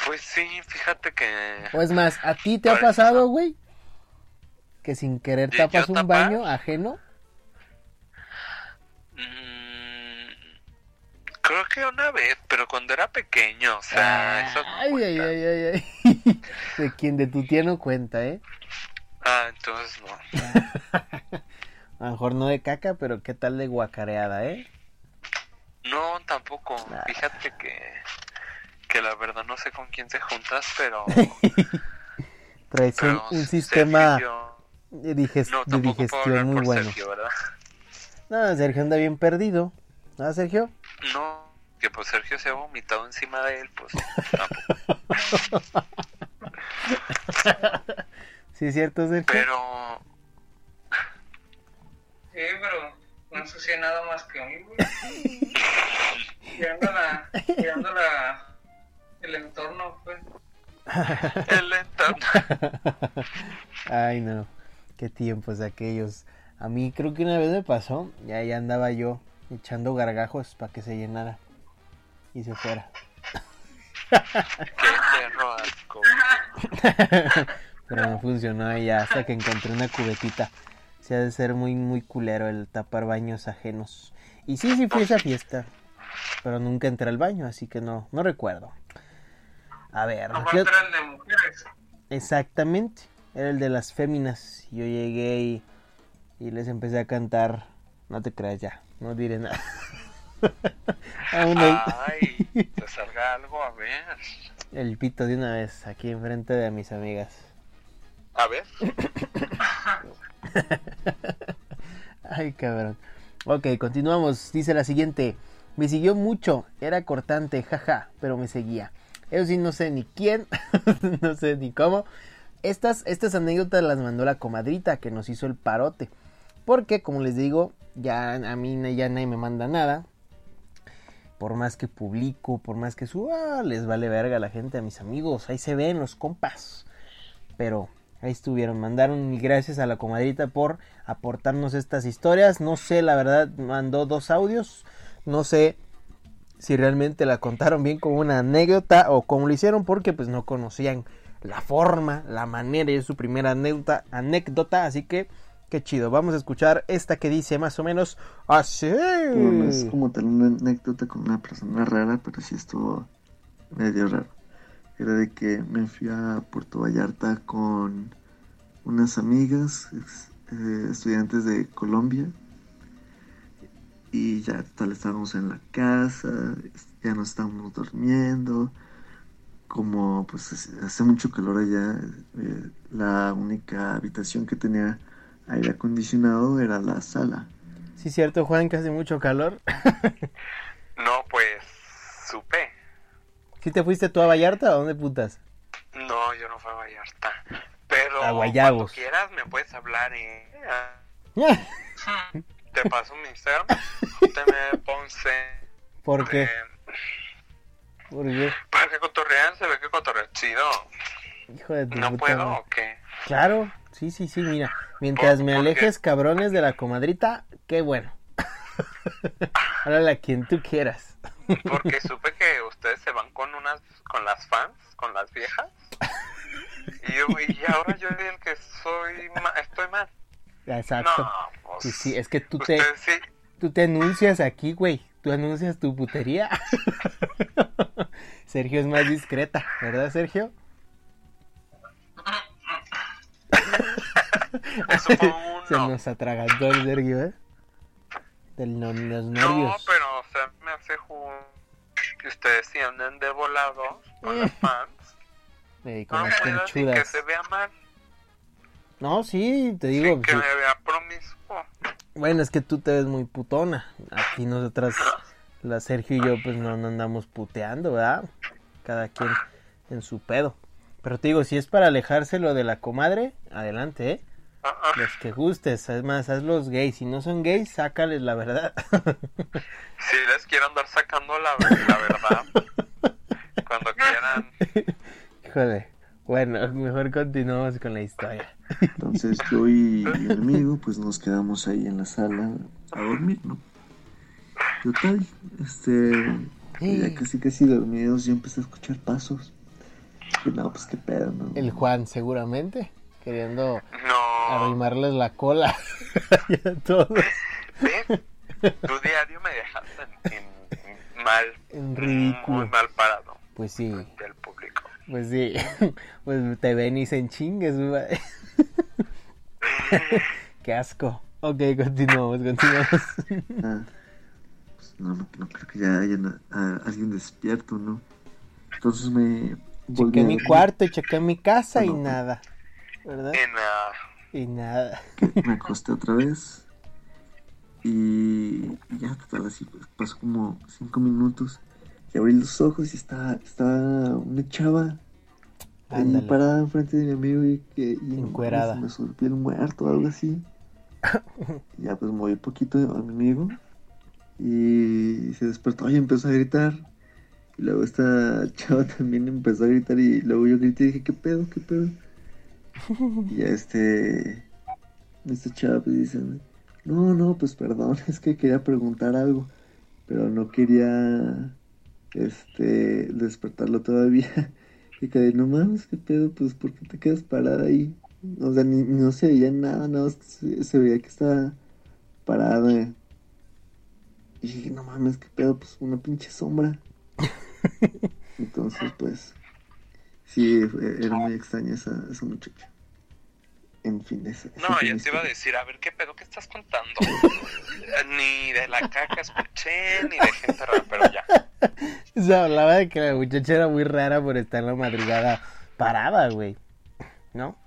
Pues 0.10 0.22
sí, 0.22 0.50
fíjate 0.65 1.12
que... 1.12 1.69
O 1.72 1.84
es 1.84 1.91
más, 1.91 2.17
¿a 2.24 2.34
ti 2.34 2.58
te 2.58 2.69
ha 2.69 2.72
Parece 2.74 2.88
pasado, 2.88 3.28
güey? 3.28 3.56
Que 4.82 4.95
sin 4.95 5.19
querer 5.19 5.52
¿De 5.52 5.58
yo 5.60 5.67
tapas 5.69 5.88
un 5.88 5.93
tapar? 5.93 6.32
baño 6.32 6.48
ajeno. 6.48 6.98
Mm, 9.12 10.30
creo 11.41 11.63
que 11.65 11.86
una 11.86 12.10
vez, 12.10 12.39
pero 12.48 12.67
cuando 12.67 12.91
era 12.95 13.12
pequeño, 13.12 13.78
o 13.78 13.84
sea, 13.84 14.50
eso 14.50 14.63
no 14.63 14.76
ay, 14.78 15.04
ay, 15.04 15.19
ay, 15.19 15.43
ay, 15.45 15.84
ay. 16.04 16.41
De 16.80 16.95
quien 16.95 17.15
de 17.15 17.28
tu 17.28 17.45
tía 17.45 17.62
no 17.62 17.78
cuenta, 17.78 18.26
¿eh? 18.26 18.41
Ah, 19.24 19.45
entonces 19.50 20.02
no. 20.02 20.39
A 22.00 22.06
lo 22.06 22.12
mejor 22.13 22.34
no 22.34 22.48
de 22.48 22.63
caca, 22.63 22.95
pero 22.95 23.22
qué 23.22 23.36
tal 23.36 23.60
de 23.60 23.67
guacareada, 23.67 24.43
¿eh? 24.43 24.65
No, 25.84 26.19
tampoco. 26.26 26.76
Ah. 26.91 27.04
Fíjate 27.06 27.54
que, 27.60 27.80
que 28.89 29.02
la 29.02 29.15
verdad 29.15 29.45
no 29.45 29.56
sé 29.56 29.71
con 29.71 29.88
quién 29.88 30.10
se 30.10 30.19
juntas, 30.19 30.65
pero... 30.78 31.06
Traes 32.69 33.02
un, 33.02 33.08
pero 33.08 33.23
un 33.32 33.47
sistema 33.47 34.17
Sergio- 34.17 34.56
de, 34.91 35.15
No, 35.52 35.63
digestión 35.80 36.47
muy 36.47 36.65
bueno. 36.65 36.84
Sergio, 36.84 37.10
¿verdad? 37.10 37.30
No, 38.30 38.56
Sergio 38.58 38.82
anda 38.82 38.97
bien 38.97 39.17
perdido. 39.17 39.71
¿Ah, 40.19 40.34
Sergio? 40.34 40.69
No, 41.13 41.49
que 41.80 41.89
pues 41.89 42.10
Sergio 42.10 42.38
se 42.38 42.49
ha 42.49 42.54
vomitado 42.54 43.06
encima 43.06 43.41
de 43.45 43.62
él, 43.62 43.69
pues 43.75 43.93
tampoco. 44.32 45.89
Sí, 48.54 48.65
es 48.67 48.73
cierto, 48.73 49.08
Sergio. 49.08 49.25
Pero 49.32 50.02
Sí, 52.34 52.41
pero 52.60 52.93
no 53.32 53.39
ensucié 53.39 53.78
nada 53.80 54.06
más 54.06 54.23
que 54.23 54.45
mí, 54.45 54.56
güey. 54.63 54.78
La, 56.60 57.30
cuidando 57.56 57.93
la, 57.93 58.49
el 59.30 59.36
entorno, 59.36 59.96
pues. 60.04 60.20
el 61.48 61.74
entorno... 61.74 62.26
Ay, 63.86 64.22
no. 64.22 64.48
Qué 64.98 65.10
tiempos 65.10 65.62
aquellos. 65.62 66.26
A 66.60 66.68
mí 66.68 66.92
creo 66.92 67.13
que 67.13 67.24
una 67.24 67.38
vez 67.38 67.50
me 67.52 67.63
pasó. 67.63 68.12
Y 68.28 68.32
ahí 68.32 68.52
andaba 68.52 68.92
yo 68.92 69.22
echando 69.52 69.94
gargajos 69.94 70.56
para 70.56 70.74
que 70.74 70.82
se 70.82 70.98
llenara. 70.98 71.38
Y 72.34 72.44
se 72.44 72.56
fuera. 72.56 72.89
Qué 74.10 74.20
perro 74.20 75.54
asco. 75.54 76.02
Pero 77.88 78.06
no 78.08 78.20
funcionó 78.20 78.78
y 78.78 78.86
ya 78.86 79.04
hasta 79.04 79.26
que 79.26 79.34
encontré 79.34 79.72
una 79.72 79.88
cubetita. 79.88 80.50
Se 81.02 81.15
ha 81.15 81.20
de 81.20 81.32
ser 81.32 81.54
muy, 81.54 81.76
muy 81.76 82.02
culero 82.02 82.48
el 82.48 82.68
tapar 82.68 83.06
baños 83.06 83.48
ajenos. 83.48 84.13
Y 84.46 84.58
sí, 84.58 84.76
sí 84.76 84.88
fui 84.88 85.02
a 85.02 85.06
esa 85.06 85.20
fiesta. 85.20 85.65
Pero 86.44 86.60
nunca 86.60 86.88
entré 86.88 87.10
al 87.10 87.18
baño, 87.18 87.46
así 87.46 87.68
que 87.68 87.82
no, 87.82 88.08
no 88.12 88.24
recuerdo. 88.24 88.72
A 89.91 90.06
ver, 90.06 90.30
No 90.32 90.45
¿qué- 90.45 90.63
falta 90.65 90.71
el 90.86 90.91
de 90.91 91.02
mujeres. 91.17 91.65
exactamente. 92.10 93.04
Era 93.36 93.49
el 93.49 93.60
de 93.60 93.69
las 93.69 93.93
féminas. 93.93 94.67
Yo 94.71 94.84
llegué 94.86 95.39
y, 95.39 95.63
y 96.39 96.52
les 96.52 96.67
empecé 96.67 96.99
a 96.99 97.06
cantar. 97.06 97.65
No 98.10 98.21
te 98.21 98.32
creas 98.32 98.60
ya, 98.62 98.82
no 98.99 99.15
diré 99.15 99.38
nada. 99.39 99.60
Ay, 101.32 102.47
te 102.75 102.88
salga 102.88 103.34
algo, 103.36 103.62
a 103.62 103.71
ver. 103.71 103.91
el 104.71 104.97
pito 104.97 105.25
de 105.28 105.36
una 105.36 105.54
vez 105.54 105.86
aquí 105.86 106.10
enfrente 106.12 106.54
de 106.54 106.71
mis 106.71 106.91
amigas. 106.91 107.36
A 108.34 108.47
ver. 108.47 108.63
Ay, 112.23 112.54
cabrón. 112.54 112.97
Ok, 113.45 113.67
continuamos. 113.80 114.52
Dice 114.52 114.73
la 114.73 114.84
siguiente. 114.84 115.36
Me 115.78 115.88
siguió 115.88 116.15
mucho. 116.15 116.65
Era 116.82 117.04
cortante, 117.04 117.63
jaja, 117.63 118.10
pero 118.21 118.38
me 118.38 118.47
seguía. 118.47 118.91
Eso 119.32 119.46
sí, 119.46 119.58
no 119.58 119.72
sé 119.72 119.92
ni 119.92 120.04
quién, 120.04 120.48
no 121.22 121.36
sé 121.36 121.56
ni 121.56 121.72
cómo. 121.72 122.06
Estas, 122.63 123.04
estas 123.06 123.36
anécdotas 123.36 123.84
las 123.84 124.00
mandó 124.00 124.26
la 124.26 124.36
comadrita 124.36 124.98
que 124.98 125.12
nos 125.12 125.30
hizo 125.30 125.46
el 125.46 125.56
parote. 125.56 126.10
Porque, 126.65 127.02
como 127.02 127.22
les 127.22 127.36
digo, 127.36 127.74
ya 127.96 128.34
a 128.34 128.56
mí 128.56 128.96
ya 128.96 129.10
nadie 129.10 129.28
me 129.28 129.38
manda 129.38 129.68
nada. 129.68 130.06
Por 131.38 131.54
más 131.54 131.78
que 131.78 131.88
publico, 131.88 132.58
por 132.58 132.76
más 132.76 132.96
que 132.96 133.08
suba, 133.08 133.63
les 133.63 133.86
vale 133.86 134.10
verga 134.10 134.38
a 134.38 134.39
la 134.39 134.50
gente, 134.50 134.78
a 134.78 134.82
mis 134.82 135.00
amigos. 135.00 135.50
Ahí 135.50 135.58
se 135.58 135.76
ven 135.76 136.00
los 136.00 136.15
compas. 136.15 136.86
Pero 137.56 137.88
ahí 138.22 138.32
estuvieron. 138.32 138.80
Mandaron 138.80 139.34
y 139.34 139.39
gracias 139.39 139.80
a 139.80 139.86
la 139.86 139.98
comadrita 139.98 140.48
por 140.48 140.80
aportarnos 141.06 141.74
estas 141.74 142.06
historias. 142.06 142.60
No 142.60 142.76
sé, 142.76 143.02
la 143.02 143.15
verdad, 143.15 143.48
mandó 143.58 144.06
dos 144.06 144.32
audios. 144.32 144.86
No 145.26 145.44
sé 145.44 145.78
si 146.60 146.78
realmente 146.78 147.26
la 147.26 147.39
contaron 147.39 147.82
bien 147.84 148.00
como 148.00 148.19
una 148.19 148.39
anécdota 148.39 149.10
o 149.10 149.24
cómo 149.24 149.48
lo 149.48 149.54
hicieron 149.54 149.86
porque 149.86 150.13
pues 150.13 150.28
no 150.28 150.45
conocían 150.45 151.06
la 151.41 151.62
forma, 151.62 152.24
la 152.28 152.45
manera 152.45 152.91
y 152.91 152.95
es 152.95 153.06
su 153.06 153.15
primera 153.15 153.52
anécdota, 153.52 154.04
anécdota, 154.12 154.86
así 154.86 155.04
que 155.04 155.30
qué 155.69 155.82
chido. 155.82 156.12
Vamos 156.12 156.34
a 156.34 156.38
escuchar 156.38 156.84
esta 156.88 157.15
que 157.15 157.30
dice 157.30 157.58
más 157.58 157.80
o 157.80 157.84
menos 157.84 158.17
así. 158.48 158.89
Bueno, 158.89 159.52
no 159.52 159.69
es 159.69 159.86
como 159.86 160.12
tal 160.12 160.26
una 160.26 160.48
anécdota 160.48 161.08
con 161.08 161.22
una 161.22 161.41
persona 161.41 161.86
rara, 161.86 162.19
pero 162.24 162.41
sí 162.41 162.56
estuvo 162.56 163.08
medio 163.76 164.08
raro. 164.08 164.28
Era 164.98 165.13
de 165.13 165.32
que 165.32 165.63
me 165.63 165.88
fui 165.88 166.10
a 166.10 166.43
Puerto 166.52 166.80
Vallarta 166.80 167.41
con 167.45 168.13
unas 168.84 169.17
amigas, 169.17 169.89
eh, 170.52 170.88
estudiantes 170.91 171.45
de 171.45 171.67
Colombia. 171.67 172.30
Y 174.12 174.41
ya 174.41 174.63
tal 174.76 174.91
estábamos 174.91 175.36
en 175.36 175.50
la 175.50 175.60
casa, 175.72 176.56
ya 177.04 177.13
nos 177.13 177.30
estábamos 177.30 177.74
durmiendo. 177.74 178.72
Como 179.67 180.26
pues 180.26 180.52
hace- 180.82 181.04
mucho 181.04 181.30
calor 181.30 181.58
allá, 181.58 182.00
eh, 182.39 182.69
la 182.91 183.34
única 183.34 183.95
habitación 183.95 184.48
que 184.48 184.56
tenía 184.56 184.98
aire 185.48 185.72
acondicionado 185.72 186.60
era 186.60 186.80
la 186.80 187.02
sala. 187.02 187.45
Sí, 187.95 188.10
cierto, 188.10 188.45
Juan, 188.45 188.67
que 188.69 188.78
hace 188.78 188.91
mucho 188.91 189.19
calor. 189.19 189.60
No, 190.98 191.24
pues 191.30 191.45
supe. 192.30 192.69
¿Sí 193.63 193.72
te 193.72 193.84
fuiste 193.86 194.10
tú 194.10 194.19
a 194.19 194.28
Vallarta 194.28 194.76
o 194.76 194.80
dónde 194.80 194.95
putas? 194.95 195.39
No, 195.93 196.34
yo 196.34 196.50
no 196.50 196.60
fui 196.60 196.72
a 196.72 196.76
Vallarta. 196.76 197.32
Pero 197.88 198.22
A 198.22 198.34
cuando 198.34 198.86
quieras 198.88 199.32
me 199.32 199.45
puedes 199.45 199.74
hablar, 199.74 200.12
¿eh? 200.13 200.52
Te 202.84 202.89
paso 202.89 203.15
mi 203.15 203.28
Instagram. 203.30 203.68
Te 204.34 204.46
me 204.46 204.78
ponce. 204.86 205.30
¿Por 206.04 206.28
qué? 206.30 206.44
eh, 206.44 206.50
¿Por 208.10 208.26
qué? 208.26 208.52
para 208.70 208.88
que 208.89 209.00
cotorrean, 209.00 209.56
se 209.58 209.68
ve 209.68 209.80
que 209.80 209.89
cotorrean 209.89 210.32
chido. 210.34 210.63
Hijo 211.54 211.74
de 211.74 211.86
tu 211.88 212.00
¿No 212.00 212.12
puta 212.12 212.20
puedo 212.26 212.46
madre. 212.46 212.60
o 212.60 212.65
qué? 212.70 213.00
Claro, 213.26 213.72
sí, 213.92 214.12
sí, 214.12 214.28
sí, 214.28 214.42
mira. 214.42 214.74
Mientras 215.02 215.38
¿Por- 215.38 215.46
me 215.46 215.52
qué? 215.54 215.58
alejes, 215.60 216.00
cabrones, 216.00 216.52
de 216.52 216.62
la 216.62 216.74
comadrita, 216.74 217.46
qué 217.68 217.82
bueno. 217.82 218.13
Háblale 219.86 220.12
a 220.12 220.20
quien 220.20 220.46
tú 220.48 220.62
quieras. 220.62 221.18
Porque 221.68 222.00
supe 222.02 222.34
que 222.34 222.62
ustedes 222.62 223.02
se 223.02 223.12
van 223.12 223.30
con 223.32 223.54
unas, 223.56 223.82
con 224.10 224.24
las 224.24 224.46
fans, 224.48 224.78
con 224.96 225.13
las 225.13 225.32
viejas. 225.32 225.70
Y, 227.08 227.13
yo, 227.13 227.28
y 227.39 227.60
ahora 227.68 227.96
yo 227.98 228.08
soy 228.10 228.28
el 228.28 228.39
que 228.39 228.56
soy, 228.84 229.30
ma- 229.42 229.54
estoy 229.62 229.88
mal. 229.89 230.10
Exacto. 230.68 231.12
No, 231.24 231.50
pues, 231.82 231.96
Sí, 231.96 232.12
sí, 232.12 232.18
es 232.18 232.28
que 232.28 232.39
tú 232.42 232.58
te, 232.60 232.80
sí. 232.96 233.12
tú 233.60 233.72
te 233.72 233.84
anuncias 233.84 234.39
aquí, 234.39 234.74
güey. 234.74 235.02
Tú 235.22 235.32
anuncias 235.32 235.78
tu 235.80 235.96
putería. 235.96 236.50
Sergio 238.46 238.80
es 238.80 238.88
más 238.88 239.08
discreta, 239.08 239.65
¿verdad, 239.82 240.10
Sergio? 240.12 240.52
Eso 244.89 245.15
fue 245.18 245.28
un 245.28 245.68
Se 245.68 245.74
no. 245.76 245.89
nos 245.89 246.08
atragantó 246.08 246.68
el 246.72 246.84
Sergio, 246.86 247.24
¿eh? 247.26 247.34
Del 248.58 248.80
no- 248.80 248.94
los 248.94 249.26
No, 249.26 249.32
nervios. 249.50 249.86
pero 249.86 250.20
o 250.20 250.24
sea, 250.32 250.52
me 250.63 250.72
hace 250.72 250.98
ju- 250.98 251.44
que 252.20 252.28
ustedes 252.28 252.68
sí 252.68 252.80
anden 252.80 253.20
de 253.20 253.30
volados 253.32 253.98
con 254.22 254.39
las 254.39 254.52
fans. 254.62 254.89
Eh, 255.86 256.06
con 256.08 256.20
No 256.20 256.28
las 256.28 256.42
puedo 256.72 256.94
que 256.94 257.06
se 257.06 257.22
vea 257.22 257.42
mal, 257.50 257.70
No, 259.00 259.24
sí, 259.24 259.78
te 259.80 259.88
digo. 259.88 260.14
sin 260.14 260.22
que 260.22 260.32
sí. 260.32 260.38
me 260.38 260.56
vea 260.56 260.78
promiscuo. 260.84 261.66
Bueno, 262.16 262.42
es 262.42 262.50
que 262.50 262.62
tú 262.62 262.80
te 262.80 262.92
ves 262.92 263.06
muy 263.06 263.26
putona. 263.26 263.88
Aquí 264.12 264.46
nosotras, 264.46 264.96
la 265.64 265.80
Sergio 265.80 266.18
y 266.18 266.26
yo, 266.26 266.36
pues 266.44 266.58
no, 266.58 266.76
no 266.78 266.90
andamos 266.90 267.26
puteando, 267.26 267.94
¿verdad? 267.94 268.26
Cada 268.84 269.08
quien 269.08 269.30
en 269.90 270.02
su 270.02 270.20
pedo. 270.20 270.56
Pero 271.02 271.18
te 271.18 271.30
digo, 271.30 271.44
si 271.44 271.58
es 271.58 271.68
para 271.68 271.88
alejárselo 271.88 272.54
de 272.54 272.64
la 272.64 272.80
comadre, 272.80 273.34
adelante, 273.52 274.12
¿eh? 274.12 274.22
Los 274.98 275.16
que 275.22 275.32
gustes, 275.32 275.88
es 275.88 276.04
más, 276.04 276.28
haz 276.30 276.44
los 276.44 276.70
gays. 276.70 276.98
Si 276.98 277.06
no 277.06 277.22
son 277.22 277.44
gays, 277.44 277.72
sácales 277.72 278.22
la 278.22 278.36
verdad. 278.36 278.74
Si 280.00 280.16
les 280.34 280.48
quiero 280.48 280.66
andar 280.68 280.88
sacando 280.88 281.38
la, 281.40 281.58
la 281.60 281.98
verdad, 281.98 282.46
cuando 283.68 283.94
quieran. 283.94 284.50
Híjole. 285.46 285.90
Bueno, 286.30 286.60
mejor 286.76 287.10
continuamos 287.10 287.80
con 287.80 287.96
la 287.96 288.04
historia. 288.04 288.48
Entonces 288.82 289.39
yo 289.50 289.68
y 289.68 290.06
mi 290.06 290.32
amigo 290.32 290.78
pues 290.78 291.00
nos 291.00 291.18
quedamos 291.18 291.68
ahí 291.68 291.88
en 291.88 291.98
la 291.98 292.06
sala 292.06 292.52
a 292.92 293.02
dormir, 293.02 293.39
¿no? 293.44 293.58
Total, 294.84 295.26
este, 295.60 296.12
ya 296.80 297.15
casi 297.15 297.39
casi 297.39 297.65
dormidos 297.65 298.26
yo 298.26 298.34
empecé 298.34 298.62
a 298.62 298.63
escuchar 298.63 298.98
pasos. 299.00 299.52
Y 300.46 300.52
no, 300.52 300.72
pues 300.72 300.86
qué 300.86 300.98
pedo, 300.98 301.32
¿no? 301.32 301.52
El 301.56 301.72
Juan, 301.72 302.06
seguramente, 302.06 302.92
queriendo 303.24 303.82
No. 304.08 304.56
arrimarles 304.56 305.13
la 305.13 305.32
cola 305.32 305.76
a 306.63 306.74
todos. 306.86 307.10
¿Ves? 307.10 308.06
Tu 308.62 309.00
diario 309.04 309.42
me 309.42 309.50
dejaste 309.50 310.36
en, 310.36 310.44
en 311.18 311.24
mal. 311.24 311.46
En 311.72 311.96
ridículo. 311.96 312.58
Muy 312.60 312.68
mal 312.70 312.88
parado 312.96 313.36
Pues 313.56 313.72
sí. 313.72 313.92
Pues 315.10 315.30
sí. 315.30 315.54
Pues 316.24 316.60
te 316.60 316.76
ven 316.76 316.98
y 316.98 317.06
se 317.06 317.17
enchingues, 317.17 317.76
güey. 317.78 318.06
Qué 320.63 320.74
asco. 320.74 321.22
Ok, 321.41 321.62
continuamos, 321.78 322.38
continuamos. 322.41 322.88
Ah, 323.63 323.82
pues 324.76 324.95
no, 325.00 325.15
no, 325.15 325.28
no 325.38 325.48
creo 325.50 325.67
que 325.67 325.80
ya 325.80 326.00
haya 326.00 326.17
a- 326.52 326.82
alguien 326.86 327.10
despierto, 327.12 327.78
¿no? 327.78 328.02
Entonces 328.74 329.10
me 329.10 329.56
volví 329.88 330.12
Chequé 330.12 330.24
mi 330.24 330.39
cuarto, 330.39 330.88
chequé 330.88 331.19
mi 331.19 331.38
casa 331.38 331.84
y 331.86 331.89
No, 331.89 331.98
no. 331.98 332.04
nada. 332.04 332.41
¿Verdad? 333.06 333.34
En, 333.34 333.50
ah, 333.56 333.91
Y 334.34 334.45
nada. 334.45 335.02
me 335.45 335.54
acosté 335.54 335.91
otra 335.93 336.13
vez 336.13 336.63
y, 337.84 338.65
y 338.65 338.98
ya 339.00 339.15
total 339.15 339.48
así 339.48 339.65
pues, 339.65 339.86
pasó 339.95 340.17
como 340.19 340.60
cinco 340.67 341.00
minutos 341.00 341.60
y 342.13 342.17
abrí 342.17 342.34
los 342.34 342.60
ojos 342.62 342.93
y 342.93 342.98
estaba, 342.98 343.34
estaba 343.34 344.17
una 344.17 344.48
chava 344.50 344.98
ahí 345.89 346.02
Ándale. 346.02 346.28
parada 346.28 346.60
enfrente 346.60 346.98
de 346.98 347.06
mi 347.06 347.12
amigo 347.12 347.43
y 347.45 347.60
que 347.76 347.98
y 348.02 348.19
Encuerada. 348.19 348.76
me 348.76 348.89
sorbió 348.89 349.28
el 349.28 349.36
muerto 349.36 349.86
o 349.86 349.89
algo 349.89 350.08
así 350.08 350.41
y 351.78 351.84
ya 351.84 351.95
pues 351.98 352.12
moví 352.12 352.34
un 352.34 352.39
poquito 352.39 352.78
a 352.78 353.02
mi 353.02 353.10
amigo 353.10 353.50
y 354.38 355.34
se 355.38 355.48
despertó 355.48 355.89
y 355.89 355.95
empezó 355.95 356.28
a 356.28 356.32
gritar 356.32 356.74
y 357.58 357.62
luego 357.63 357.84
esta 357.84 358.52
chava 358.56 358.86
también 358.86 359.28
empezó 359.28 359.65
a 359.65 359.67
gritar 359.67 360.00
y 360.00 360.22
luego 360.22 360.48
yo 360.48 360.58
grité 360.60 360.86
y 360.86 360.88
dije 360.88 361.04
qué 361.04 361.13
pedo 361.13 361.48
qué 361.50 361.60
pedo 361.60 361.89
y 363.30 363.36
ya 363.38 363.48
este 363.48 364.43
esta 365.26 365.50
chava 365.54 365.82
pues 365.82 365.95
dice 365.98 366.19
no 366.86 367.13
no 367.13 367.38
pues 367.38 367.56
perdón 367.56 367.98
es 368.08 368.19
que 368.19 368.38
quería 368.38 368.63
preguntar 368.63 369.15
algo 369.15 369.48
pero 370.08 370.30
no 370.30 370.50
quería 370.50 371.56
este 372.13 373.08
despertarlo 373.13 373.82
todavía. 373.82 374.54
Y 375.02 375.08
que 375.08 375.32
no 375.32 375.48
mames 375.48 375.88
qué 375.88 375.95
pedo 375.95 376.34
pues 376.34 376.54
por 376.54 376.74
qué 376.74 376.86
te 376.86 377.00
quedas 377.00 377.24
parada 377.24 377.67
ahí 377.67 377.95
o 378.41 378.54
sea 378.54 378.63
ni, 378.63 378.84
no 378.84 379.12
se 379.12 379.28
veía 379.28 379.52
nada 379.52 379.88
nada 379.88 380.06
más 380.06 380.15
que 380.15 380.26
se, 380.26 380.63
se 380.63 380.80
veía 380.80 381.00
que 381.00 381.08
estaba 381.08 381.54
parada. 382.26 382.93
Y 384.41 384.48
dije 384.48 384.72
no 384.72 384.84
mames 384.84 385.17
qué 385.17 385.28
pedo 385.34 385.58
pues 385.58 385.78
una 385.80 386.02
pinche 386.02 386.30
sombra 386.30 386.80
entonces 388.38 388.91
pues 388.98 389.34
sí 390.26 390.62
era 391.00 391.15
muy 391.17 391.34
extraña 391.34 391.74
esa, 391.74 392.08
esa 392.10 392.26
muchacha 392.26 392.72
en 393.89 394.06
fin 394.06 394.23
no, 394.56 394.78
mi 394.82 394.99
te 394.99 395.10
iba 395.10 395.19
a 395.19 395.23
decir, 395.23 395.56
a 395.56 395.63
ver 395.63 395.80
qué 395.80 395.91
pedo, 395.91 396.15
qué 396.15 396.23
estás 396.23 396.47
contando. 396.47 396.93
ni 398.08 398.52
de 398.54 398.67
la 398.67 398.82
caca 398.89 399.21
escuché, 399.21 400.04
ni 400.04 400.17
de 400.17 400.32
gente 400.32 400.65
rara, 400.65 400.84
pero 400.89 401.12
ya. 401.12 401.25
Se 402.21 402.36
hablaba 402.36 402.75
de 402.75 402.89
que 402.89 402.99
la 402.99 403.13
muchacha 403.13 403.54
era 403.56 403.67
muy 403.67 403.84
rara 403.84 404.21
por 404.21 404.38
estar 404.38 404.62
en 404.62 404.67
la 404.67 404.75
madrugada 404.75 405.41
parada, 405.78 406.30
güey. 406.30 406.58
¿No? 407.34 407.58